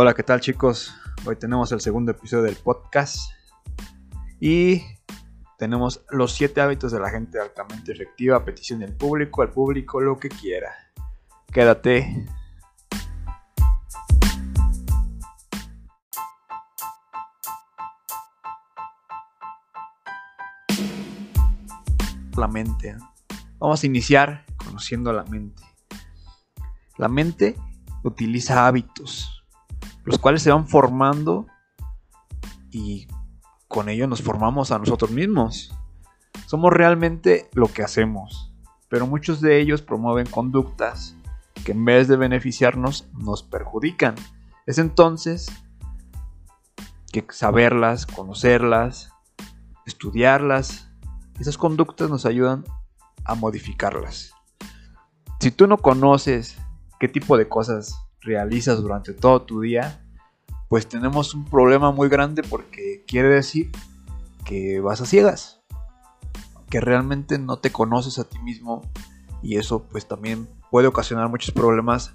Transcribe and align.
Hola, 0.00 0.14
¿qué 0.14 0.22
tal 0.22 0.38
chicos? 0.38 0.94
Hoy 1.26 1.34
tenemos 1.34 1.72
el 1.72 1.80
segundo 1.80 2.12
episodio 2.12 2.44
del 2.44 2.54
podcast 2.54 3.32
y 4.38 4.80
tenemos 5.58 6.04
los 6.10 6.34
7 6.34 6.60
hábitos 6.60 6.92
de 6.92 7.00
la 7.00 7.10
gente 7.10 7.40
altamente 7.40 7.90
efectiva, 7.90 8.44
petición 8.44 8.78
del 8.78 8.94
público, 8.94 9.42
al 9.42 9.50
público 9.50 10.00
lo 10.00 10.16
que 10.16 10.28
quiera. 10.28 10.70
Quédate. 11.52 12.28
La 22.36 22.46
mente. 22.46 22.96
Vamos 23.58 23.82
a 23.82 23.86
iniciar 23.86 24.46
conociendo 24.64 25.12
la 25.12 25.24
mente. 25.24 25.64
La 26.98 27.08
mente 27.08 27.56
utiliza 28.04 28.68
hábitos 28.68 29.37
los 30.08 30.18
cuales 30.18 30.42
se 30.42 30.50
van 30.50 30.66
formando 30.66 31.46
y 32.70 33.06
con 33.68 33.90
ello 33.90 34.06
nos 34.06 34.22
formamos 34.22 34.70
a 34.70 34.78
nosotros 34.78 35.10
mismos. 35.10 35.70
Somos 36.46 36.72
realmente 36.72 37.50
lo 37.52 37.66
que 37.70 37.82
hacemos, 37.82 38.50
pero 38.88 39.06
muchos 39.06 39.42
de 39.42 39.60
ellos 39.60 39.82
promueven 39.82 40.26
conductas 40.26 41.14
que 41.62 41.72
en 41.72 41.84
vez 41.84 42.08
de 42.08 42.16
beneficiarnos 42.16 43.06
nos 43.12 43.42
perjudican. 43.42 44.14
Es 44.64 44.78
entonces 44.78 45.52
que 47.12 47.26
saberlas, 47.28 48.06
conocerlas, 48.06 49.12
estudiarlas, 49.84 50.90
esas 51.38 51.58
conductas 51.58 52.08
nos 52.08 52.24
ayudan 52.24 52.64
a 53.26 53.34
modificarlas. 53.34 54.32
Si 55.38 55.50
tú 55.50 55.66
no 55.66 55.76
conoces 55.76 56.56
qué 56.98 57.08
tipo 57.08 57.36
de 57.36 57.46
cosas 57.46 58.07
realizas 58.20 58.80
durante 58.80 59.12
todo 59.12 59.42
tu 59.42 59.60
día, 59.60 60.04
pues 60.68 60.86
tenemos 60.86 61.34
un 61.34 61.44
problema 61.44 61.90
muy 61.92 62.08
grande 62.08 62.42
porque 62.42 63.04
quiere 63.06 63.28
decir 63.28 63.70
que 64.44 64.80
vas 64.80 65.00
a 65.00 65.06
ciegas, 65.06 65.60
que 66.70 66.80
realmente 66.80 67.38
no 67.38 67.58
te 67.58 67.72
conoces 67.72 68.18
a 68.18 68.28
ti 68.28 68.38
mismo 68.40 68.82
y 69.42 69.56
eso 69.56 69.84
pues 69.84 70.06
también 70.06 70.48
puede 70.70 70.88
ocasionar 70.88 71.28
muchos 71.28 71.52
problemas 71.54 72.14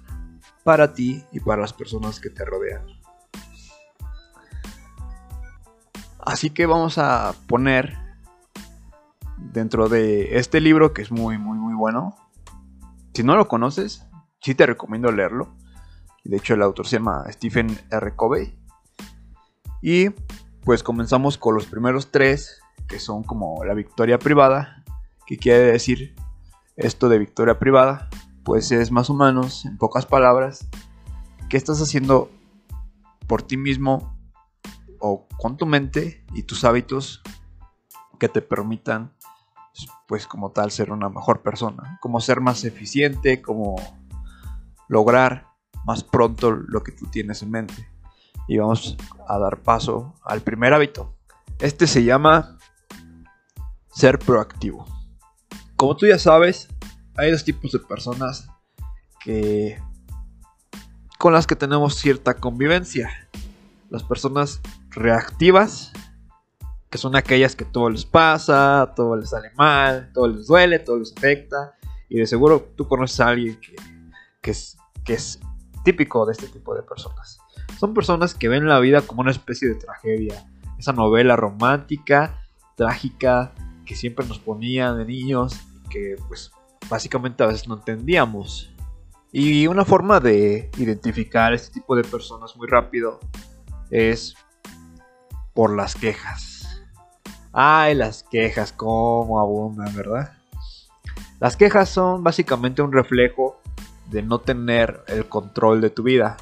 para 0.62 0.94
ti 0.94 1.24
y 1.32 1.40
para 1.40 1.62
las 1.62 1.72
personas 1.72 2.20
que 2.20 2.30
te 2.30 2.44
rodean. 2.44 2.86
Así 6.20 6.50
que 6.50 6.64
vamos 6.66 6.96
a 6.98 7.34
poner 7.48 7.98
dentro 9.36 9.88
de 9.88 10.38
este 10.38 10.60
libro 10.60 10.94
que 10.94 11.02
es 11.02 11.10
muy 11.10 11.38
muy 11.38 11.58
muy 11.58 11.74
bueno. 11.74 12.16
Si 13.12 13.22
no 13.22 13.36
lo 13.36 13.46
conoces, 13.46 14.06
sí 14.40 14.54
te 14.54 14.66
recomiendo 14.66 15.12
leerlo 15.12 15.54
de 16.24 16.38
hecho, 16.38 16.54
el 16.54 16.62
autor 16.62 16.86
se 16.86 16.96
llama 16.96 17.24
Stephen 17.30 17.78
R. 17.90 18.16
Covey. 18.16 18.58
Y 19.82 20.08
pues 20.64 20.82
comenzamos 20.82 21.36
con 21.36 21.54
los 21.54 21.66
primeros 21.66 22.10
tres, 22.10 22.62
que 22.88 22.98
son 22.98 23.22
como 23.22 23.62
la 23.64 23.74
victoria 23.74 24.18
privada. 24.18 24.82
¿Qué 25.26 25.36
quiere 25.36 25.72
decir 25.72 26.14
esto 26.76 27.10
de 27.10 27.18
victoria 27.18 27.58
privada? 27.58 28.08
Pues 28.42 28.72
es 28.72 28.90
más 28.90 29.10
o 29.10 29.14
menos, 29.14 29.66
en 29.66 29.76
pocas 29.76 30.06
palabras, 30.06 30.66
qué 31.50 31.58
estás 31.58 31.80
haciendo 31.82 32.30
por 33.26 33.42
ti 33.42 33.58
mismo 33.58 34.16
o 34.98 35.26
con 35.38 35.58
tu 35.58 35.66
mente 35.66 36.24
y 36.32 36.44
tus 36.44 36.64
hábitos 36.64 37.22
que 38.18 38.30
te 38.30 38.40
permitan, 38.40 39.12
pues 40.06 40.26
como 40.26 40.50
tal, 40.52 40.70
ser 40.70 40.90
una 40.92 41.10
mejor 41.10 41.42
persona. 41.42 41.98
Como 42.00 42.20
ser 42.20 42.40
más 42.40 42.64
eficiente, 42.64 43.42
como 43.42 43.76
lograr 44.88 45.53
más 45.84 46.02
pronto 46.02 46.50
lo 46.50 46.82
que 46.82 46.92
tú 46.92 47.06
tienes 47.06 47.42
en 47.42 47.50
mente. 47.50 47.88
Y 48.48 48.58
vamos 48.58 48.96
a 49.26 49.38
dar 49.38 49.62
paso 49.62 50.14
al 50.24 50.40
primer 50.40 50.74
hábito. 50.74 51.14
Este 51.58 51.86
se 51.86 52.04
llama 52.04 52.58
ser 53.92 54.18
proactivo. 54.18 54.86
Como 55.76 55.96
tú 55.96 56.06
ya 56.06 56.18
sabes, 56.18 56.68
hay 57.16 57.30
dos 57.30 57.44
tipos 57.44 57.72
de 57.72 57.78
personas 57.78 58.48
que 59.20 59.78
con 61.18 61.32
las 61.32 61.46
que 61.46 61.56
tenemos 61.56 61.94
cierta 61.94 62.34
convivencia. 62.34 63.08
Las 63.88 64.02
personas 64.02 64.60
reactivas, 64.90 65.92
que 66.90 66.98
son 66.98 67.16
aquellas 67.16 67.56
que 67.56 67.64
todo 67.64 67.88
les 67.88 68.04
pasa, 68.04 68.92
todo 68.94 69.16
les 69.16 69.30
sale 69.30 69.50
mal, 69.56 70.10
todo 70.12 70.28
les 70.28 70.46
duele, 70.46 70.78
todo 70.80 70.98
les 70.98 71.12
afecta. 71.16 71.74
Y 72.08 72.18
de 72.18 72.26
seguro 72.26 72.60
tú 72.76 72.86
conoces 72.86 73.20
a 73.20 73.28
alguien 73.28 73.58
que, 73.60 73.74
que 74.42 74.50
es, 74.50 74.76
que 75.04 75.14
es 75.14 75.40
típico 75.84 76.26
de 76.26 76.32
este 76.32 76.48
tipo 76.48 76.74
de 76.74 76.82
personas. 76.82 77.38
Son 77.78 77.94
personas 77.94 78.34
que 78.34 78.48
ven 78.48 78.66
la 78.66 78.80
vida 78.80 79.02
como 79.02 79.20
una 79.20 79.30
especie 79.30 79.68
de 79.68 79.74
tragedia, 79.76 80.44
esa 80.78 80.92
novela 80.92 81.36
romántica, 81.36 82.42
trágica, 82.76 83.52
que 83.84 83.94
siempre 83.94 84.26
nos 84.26 84.38
ponían 84.38 84.98
de 84.98 85.04
niños 85.04 85.60
y 85.84 85.88
que 85.88 86.16
pues 86.26 86.50
básicamente 86.88 87.42
a 87.44 87.46
veces 87.46 87.68
no 87.68 87.76
entendíamos. 87.76 88.72
Y 89.30 89.66
una 89.66 89.84
forma 89.84 90.20
de 90.20 90.70
identificar 90.78 91.52
este 91.52 91.80
tipo 91.80 91.96
de 91.96 92.04
personas 92.04 92.56
muy 92.56 92.68
rápido 92.68 93.20
es 93.90 94.34
por 95.54 95.74
las 95.74 95.94
quejas. 95.94 96.82
Ay, 97.52 97.94
las 97.94 98.22
quejas, 98.24 98.72
cómo 98.72 99.40
abundan, 99.40 99.94
¿verdad? 99.94 100.32
Las 101.40 101.56
quejas 101.56 101.88
son 101.88 102.22
básicamente 102.24 102.80
un 102.82 102.92
reflejo 102.92 103.60
de 104.10 104.22
no 104.22 104.38
tener 104.38 105.04
el 105.08 105.28
control 105.28 105.80
de 105.80 105.90
tu 105.90 106.02
vida. 106.02 106.36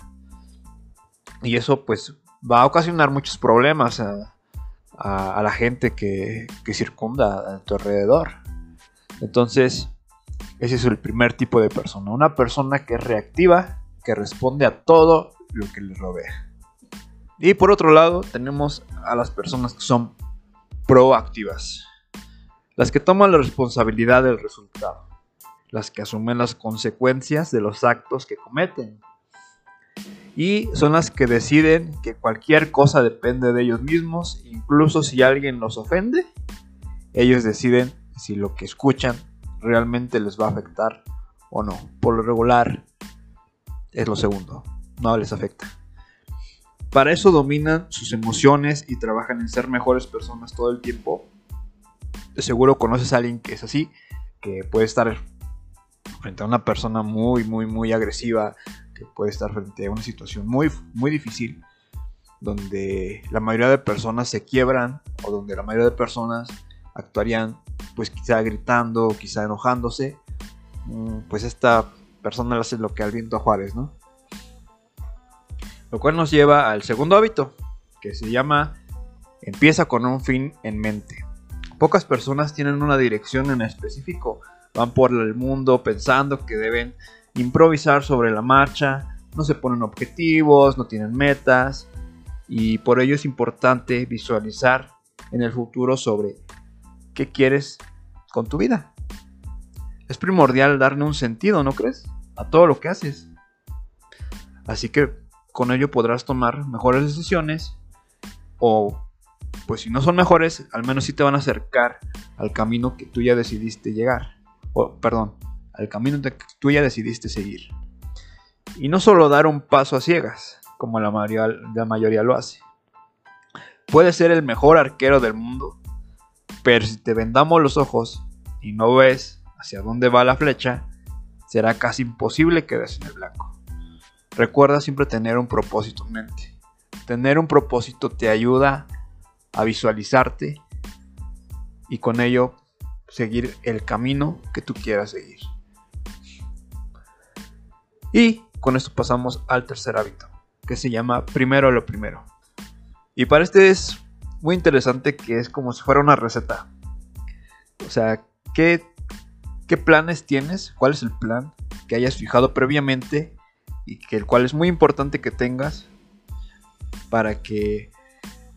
Y 1.42 1.56
eso 1.56 1.84
pues 1.84 2.14
va 2.48 2.62
a 2.62 2.66
ocasionar 2.66 3.10
muchos 3.10 3.38
problemas 3.38 4.00
a, 4.00 4.34
la 4.98 5.50
gente 5.50 5.94
que, 5.94 6.46
que, 6.64 6.74
circunda 6.74 7.56
a 7.56 7.58
tu 7.60 7.74
alrededor. 7.74 8.30
Entonces, 9.20 9.88
ese 10.58 10.76
es 10.76 10.84
el 10.84 10.98
primer 10.98 11.32
tipo 11.32 11.60
de 11.60 11.68
persona. 11.68 12.10
Una 12.10 12.34
persona 12.34 12.84
que 12.84 12.94
es 12.94 13.02
reactiva, 13.02 13.82
que 14.04 14.14
responde 14.14 14.66
a 14.66 14.84
todo 14.84 15.32
lo 15.52 15.66
que 15.72 15.80
le 15.80 15.94
rodea. 15.94 16.52
Y 17.38 17.54
por 17.54 17.72
otro 17.72 17.90
lado, 17.90 18.20
tenemos 18.20 18.84
a 19.04 19.16
las 19.16 19.30
personas 19.30 19.74
que 19.74 19.80
son 19.80 20.14
proactivas. 20.86 21.84
Las 22.76 22.92
que 22.92 23.00
toman 23.00 23.32
la 23.32 23.38
responsabilidad 23.38 24.22
del 24.22 24.38
resultado 24.38 25.11
las 25.72 25.90
que 25.90 26.02
asumen 26.02 26.38
las 26.38 26.54
consecuencias 26.54 27.50
de 27.50 27.60
los 27.60 27.82
actos 27.82 28.26
que 28.26 28.36
cometen. 28.36 29.00
Y 30.36 30.68
son 30.74 30.92
las 30.92 31.10
que 31.10 31.26
deciden 31.26 31.94
que 32.02 32.14
cualquier 32.14 32.70
cosa 32.70 33.02
depende 33.02 33.52
de 33.52 33.62
ellos 33.62 33.82
mismos, 33.82 34.42
incluso 34.44 35.02
si 35.02 35.22
alguien 35.22 35.60
los 35.60 35.78
ofende, 35.78 36.26
ellos 37.14 37.42
deciden 37.42 37.92
si 38.16 38.36
lo 38.36 38.54
que 38.54 38.66
escuchan 38.66 39.16
realmente 39.60 40.20
les 40.20 40.38
va 40.38 40.46
a 40.46 40.50
afectar 40.50 41.02
o 41.50 41.62
no. 41.62 41.78
Por 42.00 42.16
lo 42.16 42.22
regular 42.22 42.84
es 43.92 44.06
lo 44.06 44.14
segundo, 44.16 44.62
no 45.00 45.16
les 45.16 45.32
afecta. 45.32 45.66
Para 46.90 47.12
eso 47.12 47.30
dominan 47.30 47.86
sus 47.88 48.12
emociones 48.12 48.84
y 48.88 48.98
trabajan 48.98 49.40
en 49.40 49.48
ser 49.48 49.68
mejores 49.68 50.06
personas 50.06 50.54
todo 50.54 50.70
el 50.70 50.82
tiempo. 50.82 51.24
De 52.34 52.42
seguro 52.42 52.76
conoces 52.76 53.14
a 53.14 53.16
alguien 53.16 53.40
que 53.40 53.54
es 53.54 53.64
así, 53.64 53.90
que 54.42 54.64
puede 54.70 54.84
estar 54.84 55.16
frente 56.22 56.42
a 56.42 56.46
una 56.46 56.64
persona 56.64 57.02
muy, 57.02 57.44
muy, 57.44 57.66
muy 57.66 57.92
agresiva, 57.92 58.54
que 58.94 59.04
puede 59.04 59.32
estar 59.32 59.52
frente 59.52 59.86
a 59.86 59.90
una 59.90 60.02
situación 60.02 60.46
muy, 60.46 60.70
muy 60.94 61.10
difícil, 61.10 61.62
donde 62.40 63.22
la 63.30 63.40
mayoría 63.40 63.68
de 63.68 63.78
personas 63.78 64.28
se 64.28 64.44
quiebran 64.44 65.02
o 65.24 65.30
donde 65.30 65.54
la 65.56 65.62
mayoría 65.62 65.90
de 65.90 65.96
personas 65.96 66.48
actuarían 66.94 67.58
pues 67.96 68.10
quizá 68.10 68.40
gritando, 68.42 69.08
quizá 69.08 69.44
enojándose, 69.44 70.16
mm, 70.86 71.20
pues 71.28 71.42
esta 71.42 71.90
persona 72.22 72.54
le 72.54 72.60
hace 72.60 72.78
lo 72.78 72.94
que 72.94 73.02
al 73.02 73.10
viento 73.10 73.36
a 73.36 73.40
Juárez, 73.40 73.74
¿no? 73.74 73.92
Lo 75.90 75.98
cual 75.98 76.16
nos 76.16 76.30
lleva 76.30 76.70
al 76.70 76.82
segundo 76.82 77.16
hábito, 77.16 77.54
que 78.00 78.14
se 78.14 78.30
llama 78.30 78.74
empieza 79.42 79.86
con 79.86 80.06
un 80.06 80.20
fin 80.20 80.54
en 80.62 80.78
mente. 80.78 81.24
Pocas 81.78 82.04
personas 82.04 82.54
tienen 82.54 82.80
una 82.82 82.96
dirección 82.96 83.50
en 83.50 83.60
específico 83.60 84.40
van 84.74 84.92
por 84.92 85.10
el 85.10 85.34
mundo 85.34 85.82
pensando 85.82 86.46
que 86.46 86.56
deben 86.56 86.94
improvisar 87.34 88.02
sobre 88.04 88.30
la 88.30 88.42
marcha, 88.42 89.18
no 89.36 89.44
se 89.44 89.54
ponen 89.54 89.82
objetivos, 89.82 90.76
no 90.78 90.86
tienen 90.86 91.12
metas 91.12 91.88
y 92.48 92.78
por 92.78 93.00
ello 93.00 93.14
es 93.14 93.24
importante 93.24 94.04
visualizar 94.06 94.90
en 95.30 95.42
el 95.42 95.52
futuro 95.52 95.96
sobre 95.96 96.36
qué 97.14 97.30
quieres 97.30 97.78
con 98.32 98.46
tu 98.46 98.58
vida. 98.58 98.92
Es 100.08 100.18
primordial 100.18 100.78
darle 100.78 101.04
un 101.04 101.14
sentido, 101.14 101.62
¿no 101.64 101.72
crees? 101.72 102.04
A 102.36 102.50
todo 102.50 102.66
lo 102.66 102.80
que 102.80 102.88
haces. 102.88 103.28
Así 104.66 104.90
que 104.90 105.10
con 105.52 105.70
ello 105.72 105.90
podrás 105.90 106.24
tomar 106.24 106.66
mejores 106.66 107.02
decisiones 107.02 107.76
o 108.58 109.08
pues 109.66 109.82
si 109.82 109.90
no 109.90 110.00
son 110.00 110.16
mejores, 110.16 110.66
al 110.72 110.86
menos 110.86 111.04
sí 111.04 111.12
te 111.12 111.22
van 111.22 111.34
a 111.34 111.38
acercar 111.38 111.98
al 112.36 112.52
camino 112.52 112.96
que 112.96 113.06
tú 113.06 113.22
ya 113.22 113.34
decidiste 113.34 113.92
llegar 113.92 114.41
perdón, 115.00 115.36
al 115.72 115.88
camino 115.88 116.20
que 116.20 116.36
tú 116.58 116.70
ya 116.70 116.82
decidiste 116.82 117.28
seguir. 117.28 117.68
Y 118.76 118.88
no 118.88 119.00
solo 119.00 119.28
dar 119.28 119.46
un 119.46 119.60
paso 119.60 119.96
a 119.96 120.00
ciegas, 120.00 120.60
como 120.78 121.00
la 121.00 121.10
mayoría, 121.10 121.48
la 121.74 121.84
mayoría 121.84 122.22
lo 122.22 122.34
hace. 122.34 122.60
Puedes 123.86 124.16
ser 124.16 124.30
el 124.30 124.42
mejor 124.42 124.78
arquero 124.78 125.20
del 125.20 125.34
mundo, 125.34 125.80
pero 126.62 126.86
si 126.86 126.96
te 126.96 127.14
vendamos 127.14 127.60
los 127.60 127.76
ojos 127.76 128.24
y 128.60 128.72
no 128.72 128.94
ves 128.94 129.42
hacia 129.58 129.82
dónde 129.82 130.08
va 130.08 130.24
la 130.24 130.36
flecha, 130.36 130.86
será 131.48 131.74
casi 131.74 132.02
imposible 132.02 132.64
que 132.64 132.78
des 132.78 132.98
en 133.00 133.08
el 133.08 133.12
blanco. 133.12 133.52
Recuerda 134.36 134.80
siempre 134.80 135.04
tener 135.04 135.36
un 135.36 135.46
propósito 135.46 136.06
en 136.06 136.12
mente. 136.12 136.58
Tener 137.06 137.38
un 137.38 137.46
propósito 137.46 138.08
te 138.08 138.30
ayuda 138.30 138.86
a 139.52 139.64
visualizarte 139.64 140.56
y 141.90 141.98
con 141.98 142.20
ello 142.20 142.56
seguir 143.12 143.54
el 143.62 143.84
camino 143.84 144.40
que 144.54 144.62
tú 144.62 144.72
quieras 144.72 145.10
seguir. 145.10 145.38
Y 148.10 148.42
con 148.58 148.74
esto 148.74 148.92
pasamos 148.94 149.44
al 149.48 149.66
tercer 149.66 149.98
hábito, 149.98 150.28
que 150.66 150.76
se 150.76 150.88
llama 150.88 151.26
primero 151.26 151.70
lo 151.70 151.84
primero. 151.84 152.24
Y 153.14 153.26
para 153.26 153.44
este 153.44 153.68
es 153.68 153.98
muy 154.40 154.54
interesante 154.54 155.14
que 155.14 155.38
es 155.38 155.50
como 155.50 155.72
si 155.74 155.82
fuera 155.82 156.00
una 156.00 156.16
receta. 156.16 156.68
O 157.86 157.90
sea, 157.90 158.24
¿qué, 158.54 158.82
qué 159.66 159.76
planes 159.76 160.24
tienes? 160.24 160.72
¿Cuál 160.78 160.92
es 160.92 161.02
el 161.02 161.10
plan 161.10 161.52
que 161.88 161.96
hayas 161.96 162.16
fijado 162.16 162.54
previamente? 162.54 163.36
Y 163.84 163.98
que 163.98 164.16
el 164.16 164.24
cual 164.24 164.46
es 164.46 164.54
muy 164.54 164.68
importante 164.68 165.20
que 165.20 165.30
tengas 165.30 165.86
para 167.10 167.42
que 167.42 167.90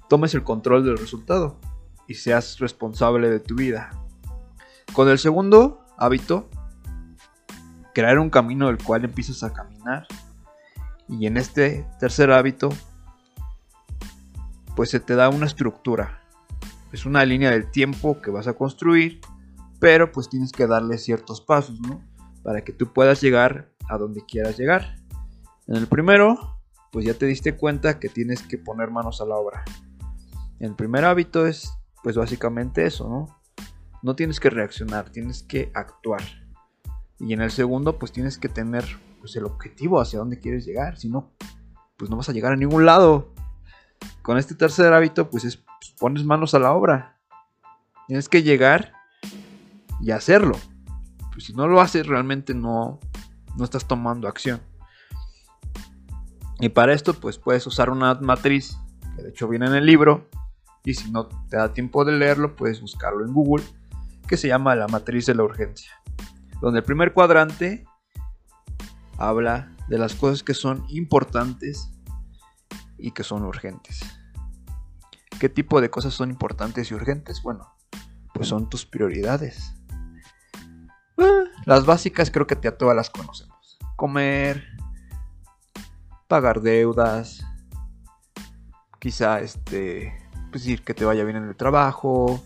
tomes 0.07 0.34
el 0.34 0.44
control 0.44 0.86
del 0.86 0.98
resultado 0.98 1.60
y 2.07 2.13
seas 2.13 2.60
responsable 2.60 3.30
de 3.30 3.42
tu 3.42 3.56
vida. 3.56 4.05
Con 4.95 5.09
el 5.09 5.19
segundo 5.19 5.81
hábito, 5.97 6.50
crear 7.94 8.18
un 8.18 8.30
camino 8.30 8.68
del 8.68 8.81
cual 8.81 9.03
empiezas 9.03 9.44
a 9.44 9.51
caminar. 9.51 10.07
Y 11.09 11.27
en 11.27 11.36
este 11.36 11.86
tercer 12.00 12.31
hábito, 12.31 12.69
pues 14.74 14.89
se 14.92 15.01
te 15.01 15.15
da 15.15 15.27
una 15.27 15.47
estructura. 15.47 16.21
Es 16.94 17.06
una 17.06 17.25
línea 17.25 17.51
del 17.51 17.69
tiempo 17.69 18.21
que 18.21 18.31
vas 18.31 18.47
a 18.47 18.53
construir, 18.53 19.19
pero 19.81 20.13
pues 20.13 20.30
tienes 20.30 20.53
que 20.53 20.65
darle 20.65 20.97
ciertos 20.97 21.42
pasos, 21.42 21.77
¿no? 21.81 22.01
Para 22.42 22.63
que 22.63 22.71
tú 22.71 22.94
puedas 22.94 23.19
llegar 23.19 23.69
a 23.89 23.97
donde 23.97 24.24
quieras 24.25 24.57
llegar. 24.57 24.95
En 25.68 25.75
el 25.75 25.88
primero, 25.88 26.57
pues 26.94 27.06
ya 27.06 27.15
te 27.15 27.25
diste 27.25 27.57
cuenta 27.57 28.00
que 28.00 28.07
tienes 28.07 28.42
que 28.44 28.57
poner 28.57 28.92
manos 28.92 29.19
a 29.19 29.25
la 29.25 29.36
obra. 29.36 29.65
El 30.62 30.74
primer 30.74 31.03
hábito 31.03 31.45
es, 31.45 31.69
pues 32.01 32.15
básicamente 32.15 32.86
eso, 32.86 33.09
¿no? 33.09 33.44
No 34.06 34.16
tienes 34.16 34.40
que 34.40 34.52
reaccionar, 34.52 35.10
tienes 35.10 35.42
que 35.42 35.72
actuar. 35.74 36.22
Y 37.18 37.34
en 37.34 37.42
el 37.42 37.50
segundo, 37.50 37.98
pues 37.98 38.12
tienes 38.12 38.38
que 38.38 38.48
tener 38.48 38.86
pues, 39.19 39.36
el 39.36 39.46
objetivo 39.46 40.00
hacia 40.00 40.19
dónde 40.19 40.40
quieres 40.40 40.63
llegar. 40.63 41.00
Si 41.00 41.10
no, 41.10 41.31
pues 41.98 42.12
no 42.12 42.18
vas 42.18 42.30
a 42.30 42.31
llegar 42.31 42.52
a 42.52 42.56
ningún 42.56 42.86
lado. 42.86 43.34
Con 44.22 44.38
este 44.38 44.54
tercer 44.54 44.94
hábito, 44.94 45.31
pues 45.31 45.44
es 45.44 45.57
pues, 45.57 45.96
pones 45.98 46.24
manos 46.24 46.54
a 46.54 46.60
la 46.60 46.74
obra. 46.74 47.18
Tienes 48.06 48.30
que 48.30 48.44
llegar 48.44 48.94
y 50.00 50.12
hacerlo. 50.12 50.54
Pues 51.34 51.46
si 51.46 51.56
no 51.56 51.68
lo 51.68 51.81
haces, 51.81 52.06
realmente 52.06 52.54
no, 52.54 53.00
no 53.57 53.63
estás 53.63 53.88
tomando 53.88 54.28
acción. 54.28 54.62
Y 56.60 56.69
para 56.69 56.94
esto, 56.94 57.16
pues 57.16 57.40
puedes 57.40 57.66
usar 57.66 57.90
una 57.90 58.13
matriz, 58.22 58.78
que 59.16 59.24
de 59.24 59.30
hecho 59.30 59.48
viene 59.48 59.66
en 59.66 59.74
el 59.74 59.88
libro. 59.88 60.30
Y 60.84 60.94
si 60.94 61.10
no 61.10 61.25
te 61.50 61.57
da 61.57 61.74
tiempo 61.74 62.06
de 62.06 62.12
leerlo, 62.12 62.56
puedes 62.56 62.81
buscarlo 62.81 63.25
en 63.25 63.34
Google, 63.34 63.63
que 64.27 64.38
se 64.38 64.48
llama 64.48 64.75
la 64.75 64.88
matriz 64.88 65.25
de 65.25 65.36
la 65.36 65.44
urgencia 65.44 65.92
donde 66.62 66.80
el 66.80 66.86
primer 66.86 67.13
cuadrante 67.13 67.86
habla 69.18 69.72
de 69.88 69.98
las 69.98 70.16
cosas 70.16 70.44
que 70.44 70.54
son 70.54 70.83
importantes 70.89 71.92
y 72.98 73.12
que 73.12 73.24
son 73.24 73.44
urgentes. 73.44 74.01
¿Qué 75.39 75.50
tipo 75.50 75.81
de 75.81 75.89
cosas 75.89 76.13
son 76.13 76.30
importantes 76.30 76.89
y 76.89 76.94
urgentes? 76.94 77.42
Bueno, 77.44 77.72
pues 78.33 78.48
son 78.48 78.69
tus 78.69 78.86
prioridades. 78.86 79.75
Las 81.66 81.86
básicas 81.86 82.31
creo 82.31 82.48
que 82.48 82.57
ya 82.62 82.78
todas 82.78 82.95
las 82.95 83.10
conocemos. 83.10 83.78
Comer, 83.95 84.66
pagar 86.28 86.62
deudas, 86.62 87.45
quizá 89.00 89.39
este, 89.39 90.13
pues 90.51 90.63
decir 90.63 90.83
que 90.83 90.94
te 90.94 91.06
vaya 91.06 91.24
bien 91.24 91.38
en 91.38 91.48
el 91.48 91.56
trabajo, 91.56 92.44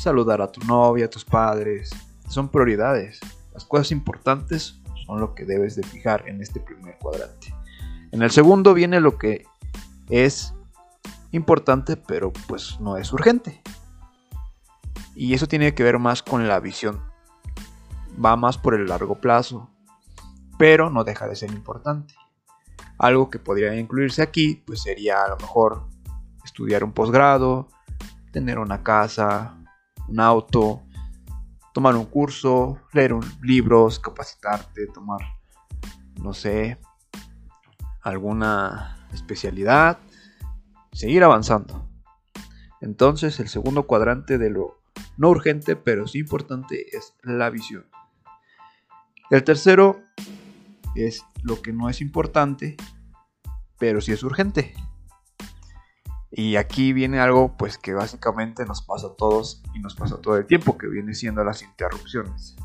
saludar 0.00 0.40
a 0.40 0.50
tu 0.50 0.60
novia, 0.66 1.06
a 1.06 1.10
tus 1.10 1.24
padres. 1.24 1.90
Son 2.28 2.48
prioridades. 2.48 3.20
Las 3.52 3.64
cosas 3.64 3.90
importantes 3.90 4.80
son 5.06 5.20
lo 5.20 5.34
que 5.34 5.44
debes 5.44 5.76
de 5.76 5.82
fijar 5.82 6.28
en 6.28 6.40
este 6.42 6.60
primer 6.60 6.96
cuadrante. 6.98 7.54
En 8.12 8.22
el 8.22 8.30
segundo 8.30 8.74
viene 8.74 9.00
lo 9.00 9.18
que 9.18 9.46
es 10.08 10.54
importante, 11.32 11.96
pero 11.96 12.32
pues 12.46 12.78
no 12.80 12.96
es 12.96 13.12
urgente. 13.12 13.62
Y 15.14 15.34
eso 15.34 15.48
tiene 15.48 15.74
que 15.74 15.82
ver 15.82 15.98
más 15.98 16.22
con 16.22 16.46
la 16.46 16.60
visión. 16.60 17.02
Va 18.24 18.36
más 18.36 18.56
por 18.58 18.74
el 18.74 18.86
largo 18.86 19.16
plazo, 19.16 19.68
pero 20.58 20.90
no 20.90 21.04
deja 21.04 21.26
de 21.26 21.36
ser 21.36 21.50
importante. 21.50 22.14
Algo 22.98 23.30
que 23.30 23.38
podría 23.38 23.74
incluirse 23.74 24.22
aquí, 24.22 24.62
pues 24.66 24.82
sería 24.82 25.24
a 25.24 25.28
lo 25.28 25.36
mejor 25.36 25.86
estudiar 26.44 26.82
un 26.84 26.92
posgrado, 26.92 27.68
tener 28.32 28.58
una 28.58 28.82
casa, 28.82 29.57
un 30.08 30.20
auto, 30.20 30.82
tomar 31.72 31.94
un 31.94 32.06
curso, 32.06 32.80
leer 32.92 33.14
libros, 33.42 33.98
capacitarte, 34.00 34.86
tomar, 34.88 35.20
no 36.20 36.32
sé, 36.32 36.78
alguna 38.02 39.06
especialidad, 39.12 39.98
seguir 40.92 41.22
avanzando. 41.22 41.88
Entonces 42.80 43.38
el 43.40 43.48
segundo 43.48 43.84
cuadrante 43.84 44.38
de 44.38 44.50
lo 44.50 44.78
no 45.16 45.30
urgente 45.30 45.76
pero 45.76 46.06
sí 46.06 46.18
importante 46.18 46.96
es 46.96 47.14
la 47.22 47.50
visión. 47.50 47.86
El 49.30 49.44
tercero 49.44 50.00
es 50.94 51.22
lo 51.42 51.60
que 51.60 51.72
no 51.72 51.88
es 51.88 52.00
importante 52.00 52.76
pero 53.78 54.00
sí 54.00 54.12
es 54.12 54.22
urgente. 54.22 54.74
Y 56.30 56.56
aquí 56.56 56.92
viene 56.92 57.20
algo 57.20 57.56
pues 57.56 57.78
que 57.78 57.94
básicamente 57.94 58.66
nos 58.66 58.82
pasa 58.82 59.08
a 59.08 59.14
todos 59.14 59.62
y 59.74 59.80
nos 59.80 59.94
pasa 59.94 60.20
todo 60.20 60.36
el 60.36 60.46
tiempo, 60.46 60.76
que 60.76 60.86
viene 60.86 61.14
siendo 61.14 61.42
las 61.42 61.62
interrupciones. 61.62 62.56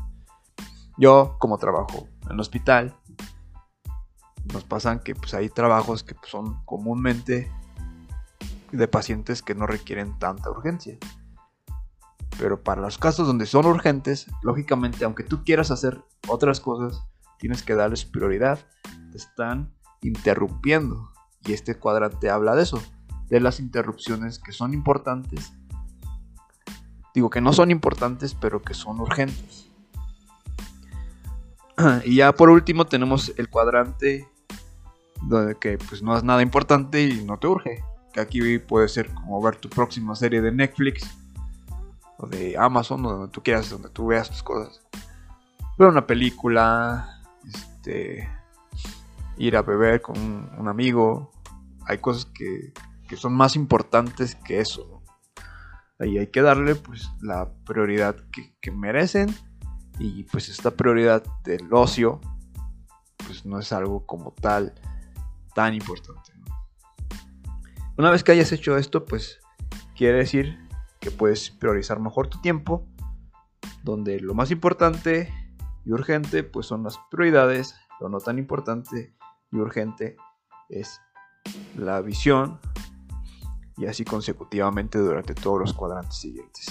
Yo 0.98 1.36
como 1.38 1.58
trabajo 1.58 2.08
en 2.24 2.32
el 2.32 2.40
hospital, 2.40 2.94
nos 4.52 4.64
pasan 4.64 5.00
que 5.00 5.14
pues 5.14 5.32
hay 5.34 5.48
trabajos 5.48 6.04
que 6.04 6.14
pues, 6.14 6.30
son 6.30 6.62
comúnmente 6.66 7.50
de 8.70 8.88
pacientes 8.88 9.42
que 9.42 9.54
no 9.54 9.66
requieren 9.66 10.18
tanta 10.18 10.50
urgencia. 10.50 10.98
Pero 12.38 12.62
para 12.62 12.82
los 12.82 12.98
casos 12.98 13.26
donde 13.26 13.46
son 13.46 13.64
urgentes, 13.64 14.26
lógicamente, 14.42 15.04
aunque 15.04 15.22
tú 15.22 15.44
quieras 15.44 15.70
hacer 15.70 16.02
otras 16.28 16.60
cosas, 16.60 17.06
tienes 17.38 17.62
que 17.62 17.74
darles 17.74 18.04
prioridad. 18.04 18.58
Te 19.10 19.16
están 19.16 19.72
interrumpiendo. 20.02 21.12
Y 21.46 21.52
este 21.52 21.76
cuadrante 21.76 22.30
habla 22.30 22.56
de 22.56 22.64
eso 22.64 22.82
de 23.28 23.40
las 23.40 23.60
interrupciones 23.60 24.38
que 24.38 24.52
son 24.52 24.74
importantes. 24.74 25.52
Digo 27.14 27.30
que 27.30 27.40
no 27.40 27.52
son 27.52 27.70
importantes, 27.70 28.34
pero 28.34 28.60
que 28.62 28.74
son 28.74 29.00
urgentes. 29.00 29.70
Y 32.04 32.16
ya 32.16 32.32
por 32.32 32.50
último 32.50 32.86
tenemos 32.86 33.32
el 33.36 33.48
cuadrante 33.48 34.28
donde 35.22 35.56
que 35.56 35.78
pues 35.78 36.02
no 36.02 36.16
es 36.16 36.22
nada 36.22 36.42
importante 36.42 37.02
y 37.02 37.24
no 37.24 37.38
te 37.38 37.46
urge. 37.46 37.84
Que 38.12 38.20
aquí 38.20 38.58
puede 38.58 38.88
ser 38.88 39.12
como 39.12 39.42
ver 39.42 39.56
tu 39.56 39.68
próxima 39.68 40.14
serie 40.14 40.40
de 40.40 40.52
Netflix 40.52 41.08
o 42.18 42.26
de 42.26 42.56
Amazon 42.56 43.04
o 43.06 43.10
donde 43.10 43.28
tú 43.28 43.42
quieras, 43.42 43.70
donde 43.70 43.88
tú 43.88 44.06
veas 44.06 44.30
tus 44.30 44.42
cosas. 44.42 44.80
Ver 45.76 45.88
una 45.88 46.06
película, 46.06 47.22
este, 47.44 48.28
ir 49.36 49.56
a 49.56 49.62
beber 49.62 50.00
con 50.00 50.16
un 50.16 50.68
amigo. 50.68 51.32
Hay 51.86 51.98
cosas 51.98 52.26
que 52.26 52.72
que 53.08 53.16
son 53.16 53.34
más 53.34 53.56
importantes 53.56 54.34
que 54.34 54.60
eso. 54.60 55.02
Ahí 55.98 56.18
hay 56.18 56.26
que 56.28 56.42
darle 56.42 56.74
pues 56.74 57.10
la 57.20 57.52
prioridad 57.64 58.16
que, 58.60 58.70
merecen 58.72 59.34
y 59.98 60.24
pues 60.24 60.48
esta 60.48 60.72
prioridad 60.72 61.22
del 61.44 61.72
ocio 61.72 62.20
pues 63.26 63.46
no 63.46 63.60
es 63.60 63.72
algo 63.72 64.04
como 64.04 64.32
tal 64.32 64.74
tan 65.54 65.74
importante. 65.74 66.32
Una 67.96 68.10
vez 68.10 68.24
que 68.24 68.32
hayas 68.32 68.50
hecho 68.52 68.76
esto 68.76 69.04
pues 69.04 69.38
quiere 69.96 70.18
decir 70.18 70.58
que 70.98 71.10
puedes 71.10 71.50
priorizar 71.50 72.00
mejor 72.00 72.26
tu 72.28 72.40
tiempo 72.40 72.88
donde 73.84 74.18
lo 74.18 74.34
más 74.34 74.50
importante 74.50 75.32
y 75.84 75.92
urgente 75.92 76.42
pues 76.42 76.66
son 76.66 76.82
las 76.82 76.98
prioridades, 77.10 77.76
lo 78.00 78.08
no 78.08 78.18
tan 78.18 78.38
importante 78.38 79.14
y 79.52 79.56
urgente 79.58 80.16
es 80.68 81.00
la 81.76 82.00
visión 82.00 82.58
y 83.76 83.86
así 83.86 84.04
consecutivamente 84.04 84.98
durante 84.98 85.34
todos 85.34 85.60
los 85.60 85.72
cuadrantes 85.72 86.16
siguientes. 86.16 86.66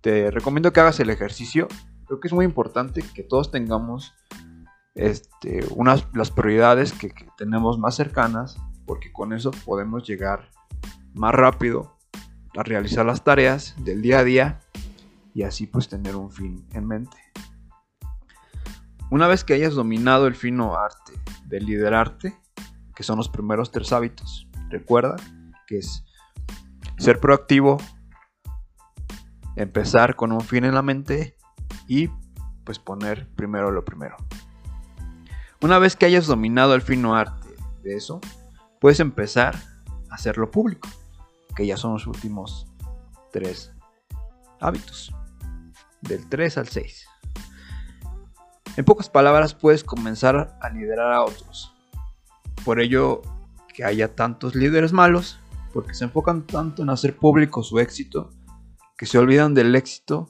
Te 0.00 0.30
recomiendo 0.30 0.72
que 0.72 0.80
hagas 0.80 1.00
el 1.00 1.10
ejercicio. 1.10 1.68
Creo 2.06 2.20
que 2.20 2.28
es 2.28 2.34
muy 2.34 2.44
importante 2.44 3.02
que 3.02 3.22
todos 3.22 3.50
tengamos 3.50 4.14
este, 4.94 5.66
unas, 5.70 6.06
las 6.14 6.30
prioridades 6.30 6.92
que, 6.92 7.12
tenemos 7.36 7.78
más 7.78 7.94
cercanas 7.94 8.56
porque 8.86 9.12
con 9.12 9.32
eso 9.32 9.50
podemos 9.50 10.06
llegar 10.08 10.50
más 11.12 11.34
rápido 11.34 11.98
a 12.56 12.62
realizar 12.62 13.04
las 13.04 13.22
tareas 13.22 13.74
del 13.84 14.00
día 14.00 14.20
a 14.20 14.24
día 14.24 14.60
y 15.34 15.42
así 15.42 15.66
pues 15.66 15.88
tener 15.88 16.16
un 16.16 16.30
fin 16.30 16.66
en 16.72 16.86
mente. 16.86 17.16
Una 19.10 19.28
vez 19.28 19.44
que 19.44 19.52
hayas 19.52 19.74
dominado 19.74 20.26
el 20.26 20.34
fino 20.34 20.76
arte 20.76 21.12
de 21.46 21.60
liderarte, 21.60 22.34
que 22.94 23.02
son 23.02 23.18
los 23.18 23.28
primeros 23.28 23.70
tres 23.70 23.92
hábitos, 23.92 24.48
recuerda 24.70 25.16
que 25.66 25.78
es 25.78 26.05
ser 26.98 27.20
proactivo, 27.20 27.78
empezar 29.56 30.16
con 30.16 30.32
un 30.32 30.40
fin 30.40 30.64
en 30.64 30.74
la 30.74 30.82
mente 30.82 31.36
y 31.88 32.08
pues 32.64 32.78
poner 32.78 33.28
primero 33.34 33.70
lo 33.70 33.84
primero. 33.84 34.16
Una 35.60 35.78
vez 35.78 35.96
que 35.96 36.06
hayas 36.06 36.26
dominado 36.26 36.74
el 36.74 36.82
fino 36.82 37.14
arte 37.14 37.48
de 37.82 37.96
eso, 37.96 38.20
puedes 38.80 39.00
empezar 39.00 39.56
a 40.10 40.14
hacerlo 40.14 40.50
público, 40.50 40.88
que 41.54 41.66
ya 41.66 41.76
son 41.76 41.94
los 41.94 42.06
últimos 42.06 42.66
tres 43.32 43.72
hábitos, 44.60 45.14
del 46.02 46.28
3 46.28 46.58
al 46.58 46.68
6. 46.68 47.08
En 48.76 48.84
pocas 48.84 49.08
palabras, 49.08 49.54
puedes 49.54 49.82
comenzar 49.84 50.58
a 50.60 50.68
liderar 50.70 51.12
a 51.12 51.22
otros. 51.22 51.72
Por 52.64 52.80
ello, 52.80 53.22
que 53.72 53.84
haya 53.84 54.14
tantos 54.14 54.54
líderes 54.54 54.92
malos, 54.92 55.38
porque 55.76 55.92
se 55.92 56.04
enfocan 56.04 56.46
tanto 56.46 56.82
en 56.82 56.88
hacer 56.88 57.18
público 57.18 57.62
su 57.62 57.78
éxito, 57.78 58.30
que 58.96 59.04
se 59.04 59.18
olvidan 59.18 59.52
del 59.52 59.76
éxito 59.76 60.26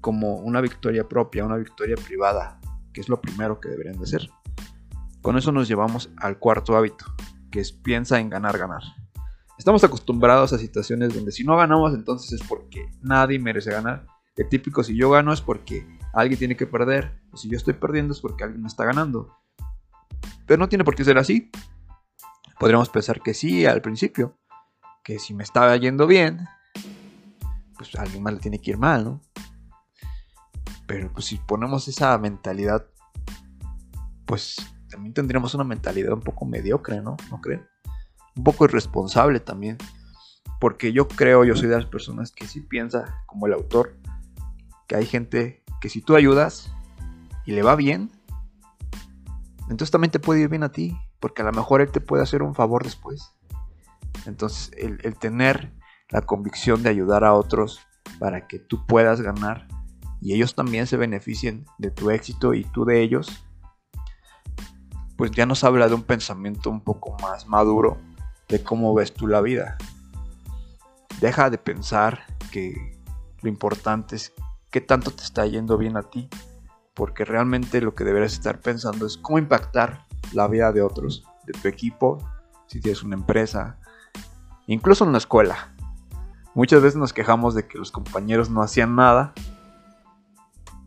como 0.00 0.36
una 0.36 0.62
victoria 0.62 1.06
propia, 1.06 1.44
una 1.44 1.58
victoria 1.58 1.94
privada, 1.94 2.58
que 2.94 3.02
es 3.02 3.10
lo 3.10 3.20
primero 3.20 3.60
que 3.60 3.68
deberían 3.68 3.98
de 3.98 4.04
hacer. 4.04 4.30
Con 5.20 5.36
eso 5.36 5.52
nos 5.52 5.68
llevamos 5.68 6.10
al 6.16 6.38
cuarto 6.38 6.74
hábito, 6.74 7.04
que 7.50 7.60
es 7.60 7.70
piensa 7.70 8.18
en 8.18 8.30
ganar, 8.30 8.56
ganar. 8.56 8.80
Estamos 9.58 9.84
acostumbrados 9.84 10.54
a 10.54 10.58
situaciones 10.58 11.12
donde 11.12 11.32
si 11.32 11.44
no 11.44 11.54
ganamos 11.54 11.92
entonces 11.92 12.40
es 12.40 12.48
porque 12.48 12.86
nadie 13.02 13.38
merece 13.38 13.72
ganar. 13.72 14.06
El 14.36 14.48
típico 14.48 14.82
si 14.82 14.96
yo 14.96 15.10
gano 15.10 15.34
es 15.34 15.42
porque 15.42 15.86
alguien 16.14 16.38
tiene 16.38 16.56
que 16.56 16.66
perder, 16.66 17.20
o 17.30 17.36
si 17.36 17.50
yo 17.50 17.58
estoy 17.58 17.74
perdiendo 17.74 18.14
es 18.14 18.20
porque 18.20 18.44
alguien 18.44 18.62
me 18.62 18.68
está 18.68 18.86
ganando. 18.86 19.36
Pero 20.46 20.60
no 20.60 20.70
tiene 20.70 20.82
por 20.82 20.94
qué 20.94 21.04
ser 21.04 21.18
así. 21.18 21.50
Podríamos 22.58 22.88
pensar 22.88 23.20
que 23.20 23.34
sí 23.34 23.66
al 23.66 23.82
principio, 23.82 24.38
que 25.02 25.18
si 25.18 25.34
me 25.34 25.42
estaba 25.42 25.76
yendo 25.76 26.06
bien, 26.06 26.46
pues 27.76 27.94
alguien 27.96 28.22
más 28.22 28.34
le 28.34 28.40
tiene 28.40 28.60
que 28.60 28.70
ir 28.70 28.78
mal, 28.78 29.04
¿no? 29.04 29.20
Pero 30.86 31.12
pues 31.12 31.26
si 31.26 31.38
ponemos 31.38 31.88
esa 31.88 32.16
mentalidad, 32.18 32.86
pues 34.26 34.56
también 34.90 35.14
tendríamos 35.14 35.54
una 35.54 35.64
mentalidad 35.64 36.12
un 36.12 36.20
poco 36.20 36.44
mediocre, 36.44 37.00
¿no? 37.00 37.16
¿No 37.30 37.40
creen? 37.40 37.66
Un 38.36 38.44
poco 38.44 38.64
irresponsable 38.64 39.40
también. 39.40 39.78
Porque 40.60 40.92
yo 40.92 41.08
creo, 41.08 41.44
yo 41.44 41.56
soy 41.56 41.68
de 41.68 41.76
las 41.76 41.86
personas 41.86 42.30
que 42.30 42.46
sí 42.46 42.60
piensa, 42.60 43.22
como 43.26 43.46
el 43.46 43.52
autor, 43.52 43.96
que 44.86 44.96
hay 44.96 45.06
gente 45.06 45.64
que 45.80 45.88
si 45.88 46.02
tú 46.02 46.14
ayudas 46.14 46.72
y 47.44 47.52
le 47.52 47.62
va 47.62 47.74
bien, 47.74 48.10
entonces 49.62 49.90
también 49.90 50.10
te 50.10 50.20
puede 50.20 50.42
ir 50.42 50.48
bien 50.48 50.62
a 50.62 50.70
ti, 50.70 50.96
porque 51.18 51.42
a 51.42 51.44
lo 51.46 51.52
mejor 51.52 51.80
él 51.80 51.90
te 51.90 52.00
puede 52.00 52.22
hacer 52.22 52.42
un 52.42 52.54
favor 52.54 52.84
después. 52.84 53.34
Entonces, 54.26 54.70
el, 54.76 54.98
tener 55.18 55.72
la 56.08 56.22
convicción 56.22 56.82
de 56.82 56.90
ayudar 56.90 57.24
a 57.24 57.34
otros 57.34 57.80
para 58.18 58.46
que 58.46 58.58
tú 58.58 58.86
puedas 58.86 59.20
ganar 59.20 59.66
y 60.20 60.34
ellos 60.34 60.54
también 60.54 60.86
se 60.86 60.96
beneficien 60.96 61.64
de 61.78 61.90
tu 61.90 62.10
éxito 62.10 62.54
y 62.54 62.64
tú 62.64 62.84
de 62.84 63.02
ellos, 63.02 63.44
pues 65.16 65.30
ya 65.32 65.46
nos 65.46 65.64
habla 65.64 65.88
de 65.88 65.94
un 65.94 66.02
pensamiento 66.02 66.70
un 66.70 66.80
poco 66.80 67.16
más 67.20 67.46
maduro 67.46 67.98
de 68.48 68.62
cómo 68.62 68.94
ves 68.94 69.12
tú 69.12 69.26
la 69.26 69.40
vida. 69.40 69.76
Deja 71.20 71.50
de 71.50 71.58
pensar 71.58 72.24
que 72.50 73.00
lo 73.40 73.48
importante 73.48 74.16
es 74.16 74.32
qué 74.70 74.80
tanto 74.80 75.10
te 75.10 75.22
está 75.22 75.46
yendo 75.46 75.76
bien 75.76 75.96
a 75.96 76.02
ti, 76.02 76.28
porque 76.94 77.24
realmente 77.24 77.80
lo 77.80 77.94
que 77.94 78.04
deberías 78.04 78.32
estar 78.32 78.60
pensando 78.60 79.06
es 79.06 79.16
cómo 79.16 79.38
impactar 79.38 80.06
la 80.32 80.46
vida 80.48 80.72
de 80.72 80.82
otros, 80.82 81.24
de 81.46 81.52
tu 81.52 81.68
equipo, 81.68 82.18
si 82.66 82.80
tienes 82.80 83.02
una 83.02 83.16
empresa, 83.16 83.78
incluso 84.72 85.04
en 85.04 85.12
la 85.12 85.18
escuela. 85.18 85.74
Muchas 86.54 86.82
veces 86.82 86.98
nos 86.98 87.12
quejamos 87.12 87.54
de 87.54 87.66
que 87.66 87.78
los 87.78 87.90
compañeros 87.90 88.50
no 88.50 88.62
hacían 88.62 88.96
nada, 88.96 89.32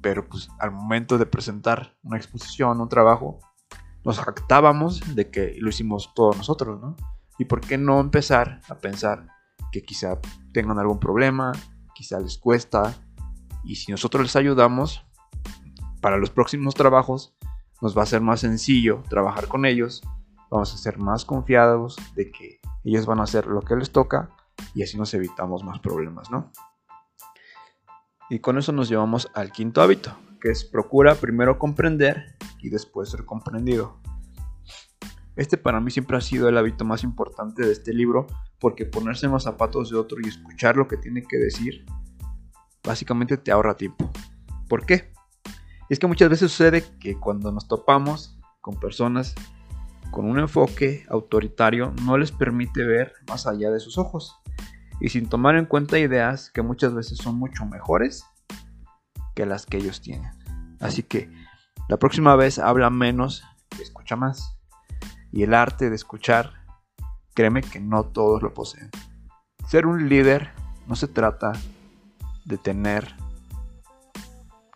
pero 0.01 0.27
pues 0.27 0.49
al 0.59 0.71
momento 0.71 1.17
de 1.17 1.25
presentar 1.25 1.95
una 2.03 2.17
exposición, 2.17 2.79
un 2.81 2.89
trabajo, 2.89 3.39
nos 4.03 4.19
jactábamos 4.19 5.15
de 5.15 5.31
que 5.31 5.55
lo 5.59 5.69
hicimos 5.69 6.13
todos 6.13 6.37
nosotros, 6.37 6.79
¿no? 6.79 6.95
¿Y 7.39 7.45
por 7.45 7.61
qué 7.61 7.77
no 7.77 7.99
empezar 7.99 8.61
a 8.69 8.75
pensar 8.75 9.27
que 9.71 9.81
quizá 9.81 10.19
tengan 10.53 10.77
algún 10.77 10.99
problema, 10.99 11.51
quizá 11.95 12.19
les 12.19 12.37
cuesta, 12.37 12.93
y 13.63 13.75
si 13.75 13.91
nosotros 13.91 14.23
les 14.23 14.35
ayudamos, 14.35 15.03
para 16.01 16.17
los 16.17 16.29
próximos 16.29 16.75
trabajos 16.75 17.35
nos 17.81 17.97
va 17.97 18.03
a 18.03 18.05
ser 18.05 18.21
más 18.21 18.41
sencillo 18.41 19.01
trabajar 19.09 19.47
con 19.47 19.65
ellos, 19.65 20.03
vamos 20.51 20.71
a 20.73 20.77
ser 20.77 20.99
más 20.99 21.25
confiados 21.25 21.97
de 22.15 22.31
que 22.31 22.59
ellos 22.91 23.05
van 23.05 23.19
a 23.19 23.23
hacer 23.23 23.47
lo 23.47 23.61
que 23.61 23.75
les 23.75 23.91
toca 23.91 24.29
y 24.73 24.83
así 24.83 24.97
nos 24.97 25.13
evitamos 25.13 25.63
más 25.63 25.79
problemas, 25.79 26.29
¿no? 26.31 26.51
Y 28.29 28.39
con 28.39 28.57
eso 28.57 28.71
nos 28.71 28.89
llevamos 28.89 29.29
al 29.33 29.51
quinto 29.51 29.81
hábito, 29.81 30.17
que 30.41 30.49
es 30.49 30.63
procura 30.63 31.15
primero 31.15 31.59
comprender 31.59 32.35
y 32.59 32.69
después 32.69 33.09
ser 33.09 33.25
comprendido. 33.25 33.99
Este 35.35 35.57
para 35.57 35.79
mí 35.79 35.91
siempre 35.91 36.17
ha 36.17 36.21
sido 36.21 36.47
el 36.47 36.57
hábito 36.57 36.85
más 36.85 37.03
importante 37.03 37.65
de 37.65 37.71
este 37.71 37.93
libro, 37.93 38.25
porque 38.59 38.85
ponerse 38.85 39.25
en 39.25 39.33
los 39.33 39.43
zapatos 39.43 39.89
de 39.89 39.97
otro 39.97 40.17
y 40.23 40.27
escuchar 40.27 40.77
lo 40.77 40.87
que 40.87 40.97
tiene 40.97 41.23
que 41.23 41.37
decir, 41.37 41.85
básicamente 42.83 43.37
te 43.37 43.51
ahorra 43.51 43.75
tiempo. 43.75 44.09
¿Por 44.69 44.85
qué? 44.85 45.11
Es 45.89 45.99
que 45.99 46.07
muchas 46.07 46.29
veces 46.29 46.51
sucede 46.51 46.83
que 46.99 47.19
cuando 47.19 47.51
nos 47.51 47.67
topamos 47.67 48.39
con 48.61 48.79
personas 48.79 49.35
con 50.11 50.25
un 50.25 50.39
enfoque 50.39 51.05
autoritario 51.09 51.93
no 52.03 52.17
les 52.17 52.31
permite 52.31 52.83
ver 52.83 53.13
más 53.27 53.47
allá 53.47 53.71
de 53.71 53.79
sus 53.79 53.97
ojos 53.97 54.39
y 54.99 55.09
sin 55.09 55.27
tomar 55.27 55.55
en 55.55 55.65
cuenta 55.65 55.99
ideas 55.99 56.51
que 56.51 56.61
muchas 56.61 56.93
veces 56.93 57.17
son 57.17 57.37
mucho 57.37 57.65
mejores 57.65 58.25
que 59.35 59.45
las 59.45 59.65
que 59.65 59.77
ellos 59.77 60.01
tienen. 60.01 60.31
Así 60.79 61.03
que 61.03 61.29
la 61.89 61.97
próxima 61.97 62.35
vez 62.35 62.59
habla 62.59 62.89
menos 62.89 63.43
y 63.77 63.81
escucha 63.81 64.15
más. 64.15 64.57
Y 65.31 65.43
el 65.43 65.53
arte 65.53 65.89
de 65.89 65.95
escuchar, 65.95 66.53
créeme 67.33 67.61
que 67.61 67.79
no 67.79 68.03
todos 68.03 68.41
lo 68.41 68.53
poseen. 68.53 68.89
Ser 69.67 69.85
un 69.85 70.07
líder 70.07 70.51
no 70.87 70.95
se 70.95 71.07
trata 71.07 71.51
de 72.45 72.57
tener 72.57 73.15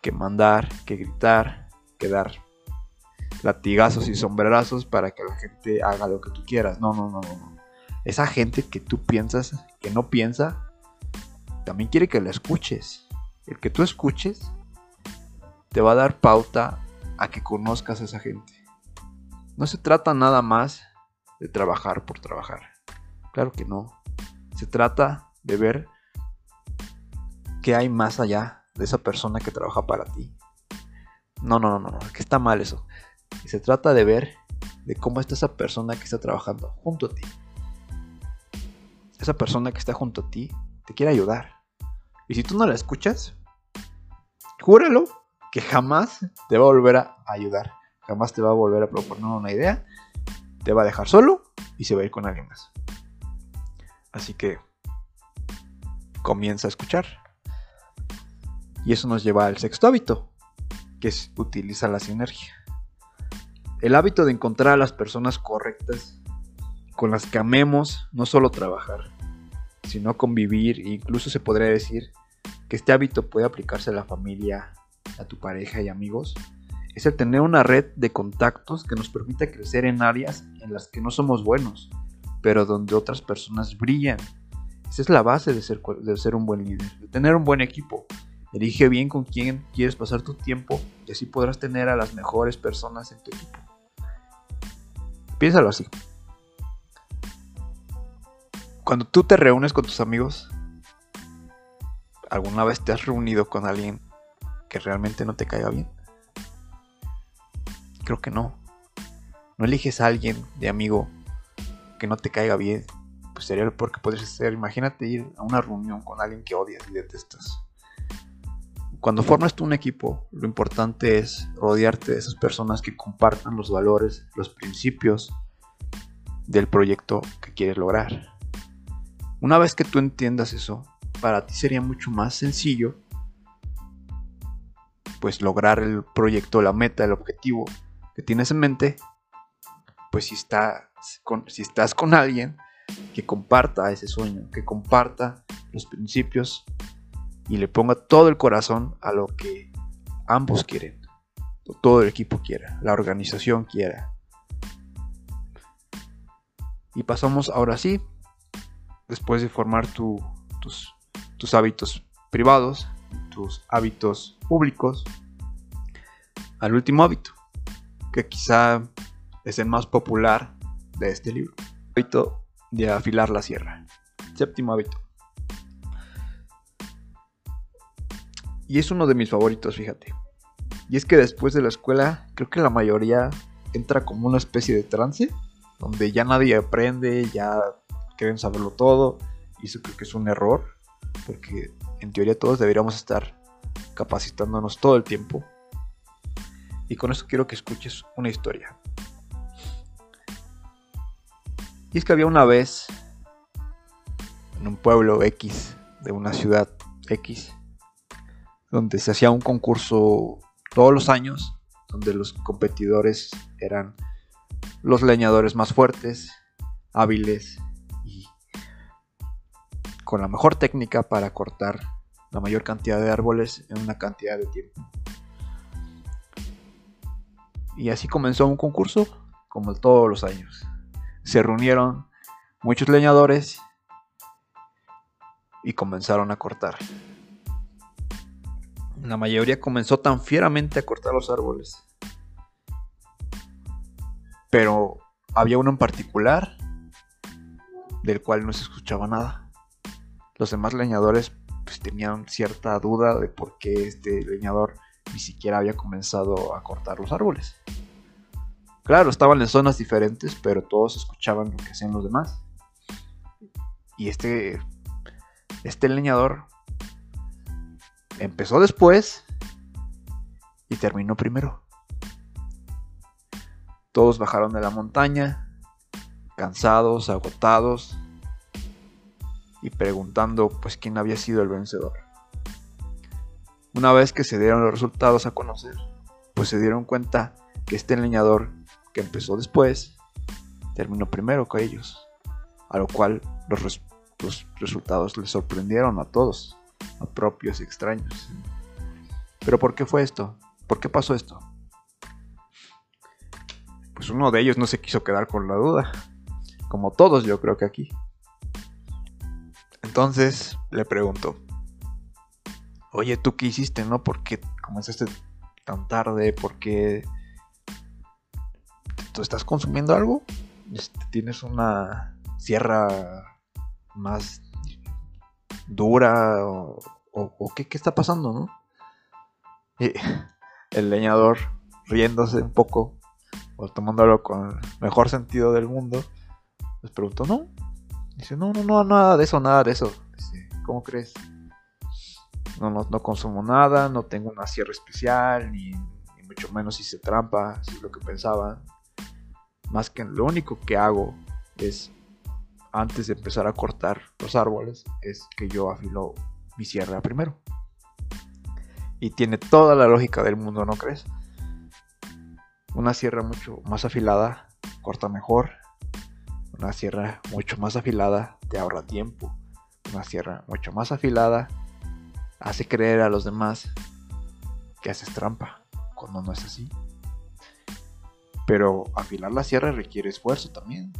que 0.02 0.12
mandar, 0.12 0.68
que 0.84 0.96
gritar, 0.96 1.68
que 1.98 2.08
dar 2.08 2.32
latigazos 3.42 4.08
y 4.08 4.14
sombrerazos 4.14 4.84
para 4.84 5.10
que 5.10 5.24
la 5.24 5.34
gente 5.36 5.82
haga 5.82 6.06
lo 6.06 6.20
que 6.20 6.30
tú 6.30 6.42
quieras. 6.44 6.80
No, 6.80 6.92
no, 6.92 7.10
no, 7.10 7.20
no. 7.20 7.56
Esa 8.04 8.26
gente 8.26 8.62
que 8.62 8.80
tú 8.80 9.02
piensas 9.04 9.64
que 9.80 9.90
no 9.90 10.10
piensa, 10.10 10.70
también 11.64 11.90
quiere 11.90 12.08
que 12.08 12.20
la 12.20 12.30
escuches. 12.30 13.06
El 13.46 13.58
que 13.58 13.70
tú 13.70 13.82
escuches 13.82 14.50
te 15.68 15.80
va 15.80 15.92
a 15.92 15.96
dar 15.96 16.18
pauta 16.18 16.84
a 17.18 17.28
que 17.28 17.42
conozcas 17.42 18.00
a 18.00 18.04
esa 18.04 18.20
gente. 18.20 18.52
No 19.56 19.66
se 19.66 19.78
trata 19.78 20.14
nada 20.14 20.42
más 20.42 20.82
de 21.38 21.48
trabajar 21.48 22.04
por 22.04 22.18
trabajar. 22.20 22.60
Claro 23.32 23.52
que 23.52 23.64
no. 23.64 23.92
Se 24.56 24.66
trata 24.66 25.30
de 25.42 25.56
ver 25.56 25.88
qué 27.62 27.74
hay 27.76 27.88
más 27.88 28.20
allá 28.20 28.64
de 28.74 28.84
esa 28.84 28.98
persona 28.98 29.38
que 29.40 29.50
trabaja 29.50 29.86
para 29.86 30.04
ti. 30.04 30.34
No, 31.42 31.58
no, 31.58 31.78
no, 31.78 31.90
no, 31.90 31.98
que 32.12 32.20
está 32.20 32.38
mal 32.38 32.60
eso. 32.60 32.86
Y 33.44 33.48
se 33.48 33.60
trata 33.60 33.94
de 33.94 34.04
ver 34.04 34.34
de 34.84 34.94
cómo 34.96 35.20
está 35.20 35.34
esa 35.34 35.56
persona 35.56 35.96
que 35.96 36.04
está 36.04 36.18
trabajando 36.18 36.70
junto 36.82 37.06
a 37.06 37.08
ti. 37.10 37.22
Esa 39.18 39.34
persona 39.34 39.72
que 39.72 39.78
está 39.78 39.92
junto 39.92 40.22
a 40.22 40.30
ti 40.30 40.50
te 40.86 40.94
quiere 40.94 41.12
ayudar. 41.12 41.54
Y 42.28 42.34
si 42.34 42.42
tú 42.42 42.56
no 42.56 42.66
la 42.66 42.74
escuchas, 42.74 43.34
júralo 44.60 45.04
que 45.52 45.60
jamás 45.60 46.20
te 46.48 46.58
va 46.58 46.64
a 46.64 46.68
volver 46.68 46.96
a 46.96 47.16
ayudar. 47.26 47.72
Jamás 48.00 48.32
te 48.32 48.42
va 48.42 48.50
a 48.50 48.54
volver 48.54 48.82
a 48.82 48.88
proponer 48.88 49.24
una 49.24 49.52
idea. 49.52 49.84
Te 50.64 50.72
va 50.72 50.82
a 50.82 50.84
dejar 50.84 51.08
solo 51.08 51.42
y 51.78 51.84
se 51.84 51.94
va 51.94 52.02
a 52.02 52.04
ir 52.04 52.10
con 52.10 52.26
alguien 52.26 52.46
más. 52.48 52.70
Así 54.12 54.34
que 54.34 54.58
comienza 56.22 56.68
a 56.68 56.70
escuchar. 56.70 57.06
Y 58.84 58.92
eso 58.92 59.08
nos 59.08 59.22
lleva 59.22 59.46
al 59.46 59.58
sexto 59.58 59.86
hábito, 59.86 60.30
que 61.00 61.08
es 61.08 61.32
utiliza 61.36 61.88
la 61.88 62.00
sinergia. 62.00 62.54
El 63.80 63.94
hábito 63.94 64.26
de 64.26 64.32
encontrar 64.32 64.74
a 64.74 64.76
las 64.76 64.92
personas 64.92 65.38
correctas 65.38 66.20
con 66.96 67.10
las 67.10 67.24
que 67.24 67.38
amemos 67.38 68.08
no 68.12 68.26
solo 68.26 68.50
trabajar, 68.50 69.10
sino 69.84 70.18
convivir 70.18 70.80
e 70.80 70.90
incluso 70.90 71.30
se 71.30 71.40
podría 71.40 71.68
decir 71.68 72.10
que 72.68 72.76
este 72.76 72.92
hábito 72.92 73.30
puede 73.30 73.46
aplicarse 73.46 73.88
a 73.88 73.94
la 73.94 74.04
familia, 74.04 74.74
a 75.18 75.24
tu 75.24 75.38
pareja 75.38 75.80
y 75.80 75.88
amigos, 75.88 76.34
es 76.94 77.06
el 77.06 77.16
tener 77.16 77.40
una 77.40 77.62
red 77.62 77.86
de 77.96 78.10
contactos 78.10 78.84
que 78.84 78.96
nos 78.96 79.08
permita 79.08 79.50
crecer 79.50 79.86
en 79.86 80.02
áreas 80.02 80.44
en 80.60 80.74
las 80.74 80.88
que 80.88 81.00
no 81.00 81.10
somos 81.10 81.42
buenos, 81.42 81.88
pero 82.42 82.66
donde 82.66 82.94
otras 82.94 83.22
personas 83.22 83.78
brillan. 83.78 84.18
Esa 84.90 85.02
es 85.02 85.08
la 85.08 85.22
base 85.22 85.54
de 85.54 85.62
ser, 85.62 85.80
de 85.80 86.16
ser 86.18 86.34
un 86.34 86.44
buen 86.44 86.66
líder, 86.66 86.98
de 86.98 87.08
tener 87.08 87.34
un 87.34 87.44
buen 87.44 87.62
equipo. 87.62 88.04
Elige 88.52 88.90
bien 88.90 89.08
con 89.08 89.24
quién 89.24 89.64
quieres 89.72 89.96
pasar 89.96 90.20
tu 90.20 90.34
tiempo 90.34 90.80
y 91.06 91.12
así 91.12 91.24
podrás 91.24 91.58
tener 91.58 91.88
a 91.88 91.96
las 91.96 92.12
mejores 92.14 92.58
personas 92.58 93.10
en 93.12 93.22
tu 93.22 93.30
equipo. 93.30 93.69
Piénsalo 95.40 95.70
así. 95.70 95.88
Cuando 98.84 99.06
tú 99.06 99.24
te 99.24 99.38
reúnes 99.38 99.72
con 99.72 99.86
tus 99.86 99.98
amigos, 100.00 100.50
¿alguna 102.28 102.62
vez 102.64 102.84
te 102.84 102.92
has 102.92 103.06
reunido 103.06 103.48
con 103.48 103.66
alguien 103.66 104.02
que 104.68 104.78
realmente 104.80 105.24
no 105.24 105.36
te 105.36 105.46
caiga 105.46 105.70
bien? 105.70 105.88
Creo 108.04 108.20
que 108.20 108.30
no. 108.30 108.54
No 109.56 109.64
eliges 109.64 110.02
a 110.02 110.08
alguien 110.08 110.44
de 110.56 110.68
amigo 110.68 111.08
que 111.98 112.06
no 112.06 112.18
te 112.18 112.28
caiga 112.28 112.56
bien. 112.56 112.84
Pues 113.32 113.46
sería 113.46 113.70
porque 113.70 113.98
podrías 113.98 114.28
ser. 114.28 114.52
Imagínate 114.52 115.06
ir 115.06 115.32
a 115.38 115.42
una 115.42 115.62
reunión 115.62 116.02
con 116.02 116.20
alguien 116.20 116.44
que 116.44 116.54
odias 116.54 116.86
y 116.86 116.92
detestas. 116.92 117.62
Cuando 119.00 119.22
formas 119.22 119.54
tú 119.54 119.64
un 119.64 119.72
equipo, 119.72 120.28
lo 120.30 120.46
importante 120.46 121.16
es 121.16 121.48
rodearte 121.54 122.12
de 122.12 122.18
esas 122.18 122.34
personas 122.34 122.82
que 122.82 122.96
compartan 122.96 123.56
los 123.56 123.70
valores, 123.70 124.26
los 124.36 124.50
principios 124.50 125.32
del 126.46 126.68
proyecto 126.68 127.22
que 127.40 127.54
quieres 127.54 127.78
lograr. 127.78 128.28
Una 129.40 129.56
vez 129.56 129.74
que 129.74 129.84
tú 129.84 129.98
entiendas 129.98 130.52
eso, 130.52 130.84
para 131.22 131.46
ti 131.46 131.54
sería 131.54 131.80
mucho 131.80 132.10
más 132.10 132.34
sencillo 132.34 132.98
pues 135.18 135.40
lograr 135.40 135.80
el 135.80 136.02
proyecto, 136.02 136.60
la 136.60 136.72
meta, 136.72 137.04
el 137.04 137.12
objetivo 137.12 137.64
que 138.14 138.22
tienes 138.22 138.50
en 138.50 138.58
mente, 138.58 138.96
pues 140.10 140.26
si, 140.26 140.34
está 140.34 140.90
con, 141.22 141.44
si 141.46 141.62
estás 141.62 141.94
con 141.94 142.12
alguien 142.14 142.56
que 143.14 143.24
comparta 143.24 143.92
ese 143.92 144.08
sueño, 144.08 144.50
que 144.50 144.64
comparta 144.64 145.44
los 145.72 145.86
principios 145.86 146.64
y 147.50 147.56
le 147.56 147.66
ponga 147.66 147.96
todo 147.96 148.28
el 148.28 148.36
corazón 148.36 148.96
a 149.00 149.12
lo 149.12 149.26
que 149.26 149.72
ambos 150.28 150.62
quieren, 150.62 151.02
todo 151.82 152.00
el 152.00 152.08
equipo 152.08 152.40
quiera, 152.40 152.78
la 152.80 152.92
organización 152.92 153.64
quiera. 153.64 154.12
Y 156.94 157.02
pasamos 157.02 157.48
ahora 157.48 157.76
sí 157.76 158.00
después 159.08 159.42
de 159.42 159.48
formar 159.48 159.88
tus, 159.88 160.22
tus 161.36 161.54
hábitos 161.54 162.06
privados, 162.30 162.88
tus 163.30 163.64
hábitos 163.68 164.38
públicos, 164.48 165.02
al 166.60 166.74
último 166.74 167.02
hábito, 167.02 167.32
que 168.12 168.28
quizá 168.28 168.80
es 169.44 169.58
el 169.58 169.66
más 169.66 169.88
popular 169.88 170.54
de 170.98 171.10
este 171.10 171.32
libro. 171.32 171.54
Hábito 171.96 172.44
de 172.70 172.92
afilar 172.92 173.28
la 173.28 173.42
sierra. 173.42 173.84
Séptimo 174.36 174.72
hábito. 174.72 175.09
Y 178.70 178.78
es 178.78 178.92
uno 178.92 179.08
de 179.08 179.16
mis 179.16 179.28
favoritos, 179.28 179.74
fíjate. 179.74 180.14
Y 180.88 180.96
es 180.96 181.04
que 181.04 181.16
después 181.16 181.52
de 181.54 181.60
la 181.60 181.66
escuela, 181.66 182.28
creo 182.36 182.48
que 182.48 182.60
la 182.60 182.70
mayoría 182.70 183.28
entra 183.72 184.04
como 184.04 184.28
una 184.28 184.38
especie 184.38 184.76
de 184.76 184.84
trance, 184.84 185.28
donde 185.80 186.12
ya 186.12 186.22
nadie 186.22 186.54
aprende, 186.54 187.28
ya 187.34 187.60
quieren 188.16 188.38
saberlo 188.38 188.70
todo. 188.70 189.18
Y 189.60 189.66
eso 189.66 189.82
creo 189.82 189.96
que 189.96 190.04
es 190.04 190.14
un 190.14 190.28
error, 190.28 190.76
porque 191.26 191.72
en 191.98 192.12
teoría 192.12 192.38
todos 192.38 192.60
deberíamos 192.60 192.94
estar 192.94 193.36
capacitándonos 193.94 194.78
todo 194.78 194.94
el 194.94 195.02
tiempo. 195.02 195.44
Y 196.86 196.94
con 196.94 197.10
eso 197.10 197.26
quiero 197.26 197.48
que 197.48 197.56
escuches 197.56 198.04
una 198.16 198.28
historia. 198.28 198.76
Y 201.92 201.98
es 201.98 202.04
que 202.04 202.12
había 202.12 202.26
una 202.26 202.44
vez 202.44 202.86
en 204.60 204.68
un 204.68 204.76
pueblo 204.76 205.24
X 205.24 205.74
de 206.02 206.12
una 206.12 206.32
ciudad 206.32 206.68
X 207.08 207.52
donde 208.70 208.98
se 208.98 209.10
hacía 209.10 209.30
un 209.30 209.40
concurso 209.40 210.38
todos 210.74 210.92
los 210.92 211.08
años 211.08 211.54
donde 211.88 212.14
los 212.14 212.32
competidores 212.32 213.30
eran 213.58 213.94
los 214.82 215.02
leñadores 215.02 215.56
más 215.56 215.72
fuertes, 215.72 216.32
hábiles 216.92 217.58
con 220.04 220.20
la 220.20 220.28
mejor 220.28 220.56
técnica 220.56 221.04
para 221.04 221.32
cortar 221.32 221.80
la 222.32 222.40
mayor 222.40 222.64
cantidad 222.64 223.00
de 223.00 223.10
árboles 223.10 223.64
en 223.68 223.80
una 223.80 223.96
cantidad 223.96 224.38
de 224.38 224.46
tiempo. 224.46 224.84
Y 227.76 227.90
así 227.90 228.08
comenzó 228.08 228.46
un 228.46 228.56
concurso, 228.56 229.06
como 229.48 229.74
todos 229.74 230.08
los 230.08 230.24
años. 230.24 230.66
Se 231.22 231.42
reunieron 231.42 232.06
muchos 232.60 232.88
leñadores 232.88 233.60
y 235.62 235.74
comenzaron 235.74 236.30
a 236.30 236.36
cortar. 236.36 236.76
La 239.02 239.16
mayoría 239.16 239.60
comenzó 239.60 239.98
tan 239.98 240.20
fieramente 240.20 240.78
a 240.78 240.82
cortar 240.82 241.14
los 241.14 241.30
árboles. 241.30 241.76
Pero 244.50 244.98
había 245.34 245.58
uno 245.58 245.70
en 245.70 245.78
particular 245.78 246.56
del 248.02 248.22
cual 248.22 248.46
no 248.46 248.52
se 248.52 248.62
escuchaba 248.62 249.06
nada 249.06 249.50
los 250.40 250.50
demás 250.50 250.72
leñadores 250.72 251.32
pues, 251.64 251.80
tenían 251.80 252.26
cierta 252.26 252.78
duda 252.80 253.20
de 253.20 253.28
por 253.28 253.58
qué 253.58 253.86
este 253.86 254.24
leñador 254.24 254.74
ni 255.12 255.20
siquiera 255.20 255.58
había 255.58 255.76
comenzado 255.76 256.56
a 256.56 256.62
cortar 256.62 256.98
los 256.98 257.12
árboles. 257.12 257.56
Claro, 258.82 259.10
estaban 259.10 259.40
en 259.42 259.46
zonas 259.46 259.76
diferentes, 259.76 260.34
pero 260.34 260.62
todos 260.62 260.96
escuchaban 260.96 261.50
lo 261.50 261.56
que 261.58 261.70
hacían 261.70 261.92
los 261.92 262.04
demás. 262.04 262.42
Y 263.98 264.08
este, 264.08 264.58
este 265.62 265.90
leñador 265.90 266.46
empezó 268.20 268.60
después 268.60 269.24
y 270.68 270.76
terminó 270.76 271.16
primero. 271.16 271.62
Todos 273.92 274.18
bajaron 274.18 274.52
de 274.52 274.60
la 274.60 274.70
montaña, 274.70 275.48
cansados, 276.36 277.10
agotados, 277.10 277.98
y 279.62 279.70
preguntando 279.70 280.48
pues 280.48 280.76
quién 280.76 280.96
había 280.96 281.16
sido 281.16 281.42
el 281.42 281.48
vencedor. 281.48 281.92
Una 283.74 283.92
vez 283.92 284.12
que 284.12 284.24
se 284.24 284.38
dieron 284.38 284.62
los 284.62 284.70
resultados 284.70 285.26
a 285.26 285.32
conocer, 285.32 285.74
pues 286.34 286.48
se 286.48 286.58
dieron 286.58 286.84
cuenta 286.84 287.34
que 287.66 287.76
este 287.76 287.96
leñador 287.96 288.50
que 288.92 289.00
empezó 289.00 289.36
después 289.36 289.96
terminó 290.74 291.10
primero 291.10 291.46
que 291.46 291.62
ellos, 291.62 292.06
a 292.68 292.78
lo 292.78 292.86
cual 292.86 293.20
los 293.48 293.80
resultados 294.60 295.16
les 295.16 295.30
sorprendieron 295.30 295.98
a 295.98 296.04
todos, 296.04 296.59
a 297.00 297.06
propios 297.06 297.60
extraños. 297.60 298.30
Pero 299.40 299.58
¿por 299.58 299.74
qué 299.74 299.86
fue 299.86 300.02
esto? 300.02 300.36
¿Por 300.66 300.80
qué 300.80 300.88
pasó 300.88 301.14
esto? 301.14 301.38
Pues 303.94 304.10
uno 304.10 304.30
de 304.30 304.40
ellos 304.40 304.56
no 304.56 304.66
se 304.66 304.80
quiso 304.80 305.02
quedar 305.02 305.26
con 305.26 305.48
la 305.48 305.54
duda, 305.56 305.92
como 306.68 306.92
todos 306.92 307.24
yo 307.24 307.40
creo 307.40 307.56
que 307.56 307.64
aquí. 307.64 307.88
Entonces 309.82 310.56
le 310.70 310.84
pregunto, 310.84 311.36
oye, 312.92 313.16
¿tú 313.16 313.36
qué 313.36 313.46
hiciste, 313.46 313.84
no? 313.84 314.04
¿Por 314.04 314.22
qué 314.22 314.40
comenzaste 314.62 315.06
tan 315.64 315.88
tarde? 315.88 316.32
¿Por 316.32 316.58
qué 316.58 317.04
tú 319.12 319.22
estás 319.22 319.44
consumiendo 319.44 319.94
algo? 319.94 320.22
Este, 320.72 321.00
¿Tienes 321.10 321.42
una 321.42 322.16
sierra 322.38 323.36
más 323.94 324.42
dura? 325.70 326.36
¿O, 326.42 327.52
qué, 327.54 327.66
está 327.70 327.94
pasando, 327.94 328.32
no? 328.32 328.46
el 330.70 330.90
leñador 330.90 331.38
riéndose 331.86 332.42
un 332.42 332.52
poco 332.52 332.98
o 333.56 333.68
tomándolo 333.68 334.22
con 334.22 334.50
el 334.50 334.58
mejor 334.80 335.08
sentido 335.08 335.52
del 335.52 335.66
mundo, 335.66 336.02
les 336.82 336.92
preguntó, 336.92 337.24
no, 337.24 337.48
Dice, 338.20 338.36
no, 338.36 338.52
no, 338.52 338.62
no, 338.62 338.84
nada 338.84 339.16
de 339.16 339.24
eso, 339.24 339.40
nada 339.40 339.64
de 339.64 339.70
eso. 339.70 339.90
Dice, 340.14 340.46
¿cómo 340.66 340.82
crees? 340.82 341.14
No, 342.60 342.68
no, 342.70 342.86
no 342.90 343.02
consumo 343.02 343.42
nada, 343.42 343.88
no 343.88 344.02
tengo 344.02 344.30
una 344.30 344.46
sierra 344.46 344.72
especial, 344.72 345.50
ni, 345.50 345.72
mucho 346.26 346.52
menos 346.52 346.78
hice 346.78 346.98
trampa, 346.98 347.64
si 347.64 347.76
es 347.76 347.82
lo 347.82 347.90
que 347.90 347.98
pensaba. 348.00 348.62
Más 349.70 349.88
que 349.88 350.04
lo 350.04 350.26
único 350.26 350.60
que 350.60 350.76
hago 350.76 351.14
es, 351.56 351.90
antes 352.72 353.06
de 353.06 353.14
empezar 353.14 353.46
a 353.46 353.52
cortar 353.52 354.02
los 354.18 354.36
árboles, 354.36 354.84
es 355.02 355.26
que 355.36 355.48
yo 355.48 355.70
afilo 355.70 356.14
mi 356.56 356.64
sierra 356.64 357.00
primero. 357.00 357.38
Y 358.98 359.10
tiene 359.10 359.38
toda 359.38 359.74
la 359.74 359.86
lógica 359.86 360.22
del 360.22 360.36
mundo, 360.36 360.64
¿no 360.64 360.74
crees? 360.74 361.04
Una 362.74 362.94
sierra 362.94 363.22
mucho 363.22 363.60
más 363.64 363.84
afilada 363.84 364.48
corta 364.82 365.08
mejor, 365.08 365.50
una 366.60 366.74
sierra 366.74 367.22
mucho 367.30 367.56
más 367.56 367.76
afilada 367.76 368.38
te 368.50 368.58
ahorra 368.58 368.86
tiempo. 368.86 369.34
Una 369.94 370.04
sierra 370.04 370.44
mucho 370.46 370.72
más 370.72 370.92
afilada 370.92 371.48
hace 372.38 372.68
creer 372.68 373.00
a 373.00 373.08
los 373.08 373.24
demás 373.24 373.72
que 374.82 374.90
haces 374.90 375.12
trampa, 375.14 375.62
cuando 375.94 376.20
no 376.20 376.32
es 376.32 376.44
así. 376.44 376.68
Pero 378.46 378.84
afilar 378.94 379.32
la 379.32 379.42
sierra 379.42 379.72
requiere 379.72 380.10
esfuerzo 380.10 380.50
también. 380.50 380.92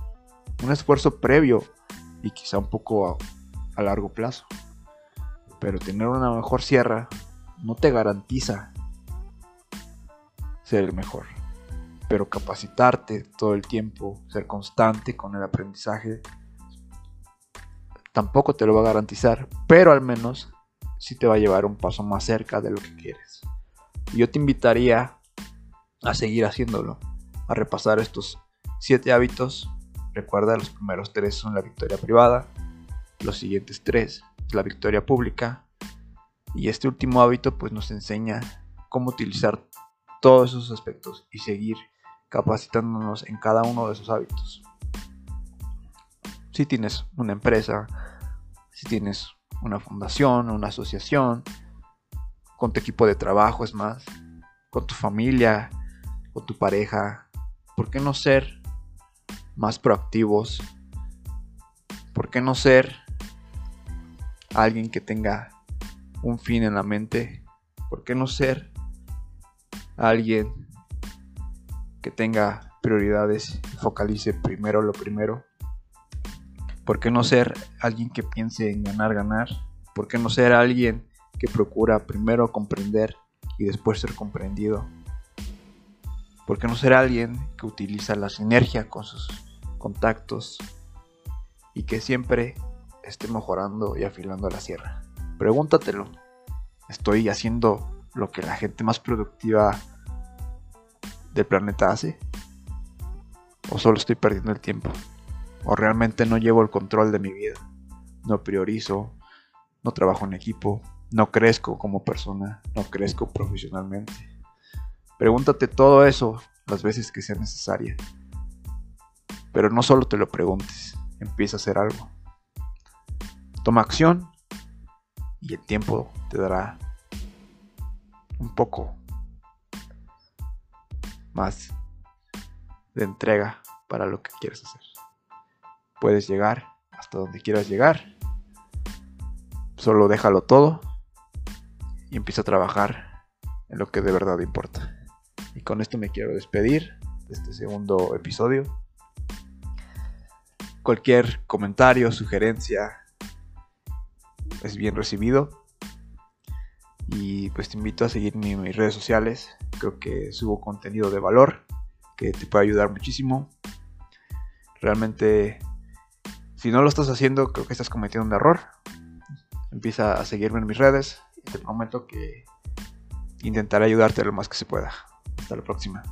Un 0.62 0.72
esfuerzo 0.72 1.20
previo 1.20 1.62
y 2.22 2.30
quizá 2.30 2.58
un 2.58 2.68
poco 2.68 3.18
a, 3.76 3.82
largo 3.82 4.12
plazo. 4.12 4.44
Pero 5.58 5.78
tener 5.78 6.06
una 6.06 6.30
mejor 6.30 6.60
sierra 6.60 7.08
no 7.62 7.74
te 7.74 7.90
garantiza 7.90 8.72
ser 10.62 10.84
el 10.84 10.92
mejor. 10.92 11.26
Pero 12.08 12.28
capacitarte 12.28 13.24
todo 13.38 13.54
el 13.54 13.62
tiempo, 13.62 14.20
ser 14.28 14.46
constante 14.46 15.16
con 15.16 15.34
el 15.34 15.42
aprendizaje, 15.42 16.20
tampoco 18.12 18.54
te 18.54 18.66
lo 18.66 18.74
va 18.74 18.80
a 18.80 18.84
garantizar, 18.84 19.48
pero 19.66 19.92
al 19.92 20.00
menos 20.00 20.52
sí 20.98 21.16
te 21.16 21.26
va 21.26 21.34
a 21.34 21.38
llevar 21.38 21.64
un 21.64 21.76
paso 21.76 22.02
más 22.02 22.24
cerca 22.24 22.60
de 22.60 22.70
lo 22.70 22.76
que 22.76 22.94
quieres. 22.96 23.40
Yo 24.12 24.28
te 24.28 24.38
invitaría 24.38 25.18
a 26.02 26.14
seguir 26.14 26.44
haciéndolo, 26.44 26.98
a 27.48 27.54
repasar 27.54 28.00
estos 28.00 28.38
siete 28.80 29.12
hábitos. 29.12 29.70
Recuerda, 30.14 30.56
los 30.56 30.70
primeros 30.70 31.12
tres 31.12 31.34
son 31.34 31.54
la 31.54 31.60
victoria 31.60 31.96
privada, 31.96 32.46
los 33.20 33.38
siguientes 33.38 33.82
tres 33.82 34.22
es 34.46 34.54
la 34.54 34.62
victoria 34.62 35.04
pública 35.04 35.66
y 36.54 36.68
este 36.68 36.88
último 36.88 37.22
hábito 37.22 37.56
pues 37.56 37.72
nos 37.72 37.90
enseña 37.90 38.40
cómo 38.88 39.10
utilizar 39.10 39.64
todos 40.20 40.50
esos 40.50 40.70
aspectos 40.72 41.26
y 41.30 41.38
seguir 41.38 41.76
capacitándonos 42.28 43.26
en 43.26 43.36
cada 43.38 43.62
uno 43.62 43.86
de 43.86 43.92
esos 43.92 44.10
hábitos. 44.10 44.62
Si 46.52 46.66
tienes 46.66 47.06
una 47.16 47.32
empresa, 47.32 47.86
si 48.72 48.86
tienes 48.86 49.28
una 49.62 49.78
fundación, 49.78 50.50
una 50.50 50.68
asociación, 50.68 51.42
con 52.56 52.72
tu 52.72 52.80
equipo 52.80 53.06
de 53.06 53.14
trabajo, 53.14 53.64
es 53.64 53.74
más, 53.74 54.04
con 54.70 54.86
tu 54.86 54.94
familia, 54.94 55.70
con 56.32 56.44
tu 56.46 56.56
pareja, 56.56 57.30
¿por 57.76 57.90
qué 57.90 58.00
no 58.00 58.12
ser 58.12 58.59
más 59.60 59.78
proactivos? 59.78 60.62
¿Por 62.14 62.30
qué 62.30 62.40
no 62.40 62.54
ser 62.54 62.96
alguien 64.54 64.90
que 64.90 65.02
tenga 65.02 65.50
un 66.22 66.38
fin 66.38 66.62
en 66.62 66.74
la 66.74 66.82
mente? 66.82 67.44
¿Por 67.90 68.02
qué 68.02 68.14
no 68.14 68.26
ser 68.26 68.72
alguien 69.98 70.66
que 72.00 72.10
tenga 72.10 72.72
prioridades 72.80 73.60
y 73.74 73.76
focalice 73.76 74.32
primero 74.32 74.80
lo 74.80 74.92
primero? 74.92 75.44
¿Por 76.86 76.98
qué 76.98 77.10
no 77.10 77.22
ser 77.22 77.52
alguien 77.82 78.08
que 78.08 78.22
piense 78.22 78.70
en 78.70 78.82
ganar, 78.82 79.12
ganar? 79.12 79.48
¿Por 79.94 80.08
qué 80.08 80.16
no 80.16 80.30
ser 80.30 80.54
alguien 80.54 81.06
que 81.38 81.48
procura 81.48 82.06
primero 82.06 82.50
comprender 82.50 83.14
y 83.58 83.64
después 83.64 84.00
ser 84.00 84.14
comprendido? 84.14 84.88
¿Por 86.46 86.58
qué 86.58 86.66
no 86.66 86.76
ser 86.76 86.94
alguien 86.94 87.38
que 87.58 87.66
utiliza 87.66 88.14
la 88.14 88.30
sinergia 88.30 88.88
con 88.88 89.04
sus 89.04 89.28
contactos 89.80 90.58
y 91.74 91.82
que 91.82 92.00
siempre 92.00 92.54
esté 93.02 93.26
mejorando 93.26 93.96
y 93.96 94.04
afilando 94.04 94.48
la 94.48 94.60
sierra? 94.60 95.02
Pregúntatelo. 95.38 96.08
¿Estoy 96.88 97.28
haciendo 97.28 98.04
lo 98.14 98.30
que 98.30 98.42
la 98.42 98.54
gente 98.54 98.84
más 98.84 99.00
productiva 99.00 99.76
del 101.34 101.46
planeta 101.46 101.90
hace? 101.90 102.18
¿O 103.70 103.78
solo 103.78 103.96
estoy 103.96 104.14
perdiendo 104.14 104.52
el 104.52 104.60
tiempo? 104.60 104.90
¿O 105.64 105.74
realmente 105.74 106.26
no 106.26 106.38
llevo 106.38 106.62
el 106.62 106.70
control 106.70 107.10
de 107.10 107.18
mi 107.18 107.32
vida? 107.32 107.54
No 108.26 108.44
priorizo, 108.44 109.12
no 109.82 109.92
trabajo 109.92 110.24
en 110.26 110.34
equipo, 110.34 110.82
no 111.10 111.30
crezco 111.30 111.78
como 111.78 112.04
persona, 112.04 112.62
no 112.74 112.84
crezco 112.84 113.28
profesionalmente. 113.28 114.12
Pregúntate 115.18 115.68
todo 115.68 116.06
eso 116.06 116.40
las 116.66 116.82
veces 116.82 117.10
que 117.12 117.22
sea 117.22 117.36
necesaria. 117.36 117.96
Pero 119.52 119.70
no 119.70 119.82
solo 119.82 120.06
te 120.06 120.16
lo 120.16 120.28
preguntes, 120.28 120.96
empieza 121.18 121.56
a 121.56 121.58
hacer 121.58 121.78
algo. 121.78 122.10
Toma 123.64 123.80
acción 123.80 124.30
y 125.40 125.54
el 125.54 125.60
tiempo 125.60 126.12
te 126.28 126.38
dará 126.38 126.78
un 128.38 128.54
poco 128.54 128.96
más 131.32 131.72
de 132.94 133.04
entrega 133.04 133.62
para 133.88 134.06
lo 134.06 134.22
que 134.22 134.30
quieres 134.40 134.64
hacer. 134.64 134.80
Puedes 136.00 136.28
llegar 136.28 136.66
hasta 136.92 137.18
donde 137.18 137.40
quieras 137.40 137.68
llegar. 137.68 138.16
Solo 139.76 140.08
déjalo 140.08 140.42
todo 140.42 140.80
y 142.10 142.16
empieza 142.16 142.42
a 142.42 142.44
trabajar 142.44 143.24
en 143.68 143.78
lo 143.78 143.90
que 143.90 144.00
de 144.00 144.12
verdad 144.12 144.38
importa. 144.40 144.96
Y 145.54 145.62
con 145.62 145.80
esto 145.80 145.98
me 145.98 146.10
quiero 146.10 146.32
despedir 146.32 146.98
de 147.28 147.34
este 147.34 147.52
segundo 147.52 148.14
episodio. 148.14 148.64
Cualquier 150.90 151.46
comentario, 151.46 152.10
sugerencia 152.10 153.04
es 154.64 154.76
bien 154.76 154.96
recibido. 154.96 155.62
Y 157.06 157.50
pues 157.50 157.68
te 157.68 157.78
invito 157.78 158.04
a 158.04 158.08
seguirme 158.08 158.50
en 158.50 158.62
mis 158.62 158.74
redes 158.74 158.94
sociales. 158.94 159.56
Creo 159.78 160.00
que 160.00 160.32
subo 160.32 160.60
contenido 160.60 161.12
de 161.12 161.20
valor 161.20 161.64
que 162.16 162.32
te 162.32 162.44
puede 162.44 162.64
ayudar 162.64 162.90
muchísimo. 162.90 163.48
Realmente, 164.80 165.60
si 166.56 166.72
no 166.72 166.82
lo 166.82 166.88
estás 166.88 167.08
haciendo, 167.08 167.52
creo 167.52 167.68
que 167.68 167.72
estás 167.72 167.88
cometiendo 167.88 168.26
un 168.26 168.34
error. 168.34 168.58
Empieza 169.70 170.14
a 170.14 170.24
seguirme 170.24 170.58
en 170.58 170.66
mis 170.66 170.78
redes 170.78 171.22
y 171.36 171.42
te 171.52 171.60
prometo 171.60 172.08
que 172.08 172.46
intentaré 173.44 173.84
ayudarte 173.84 174.24
lo 174.24 174.32
más 174.32 174.48
que 174.48 174.56
se 174.56 174.66
pueda. 174.66 174.90
Hasta 175.38 175.54
la 175.54 175.62
próxima. 175.62 176.02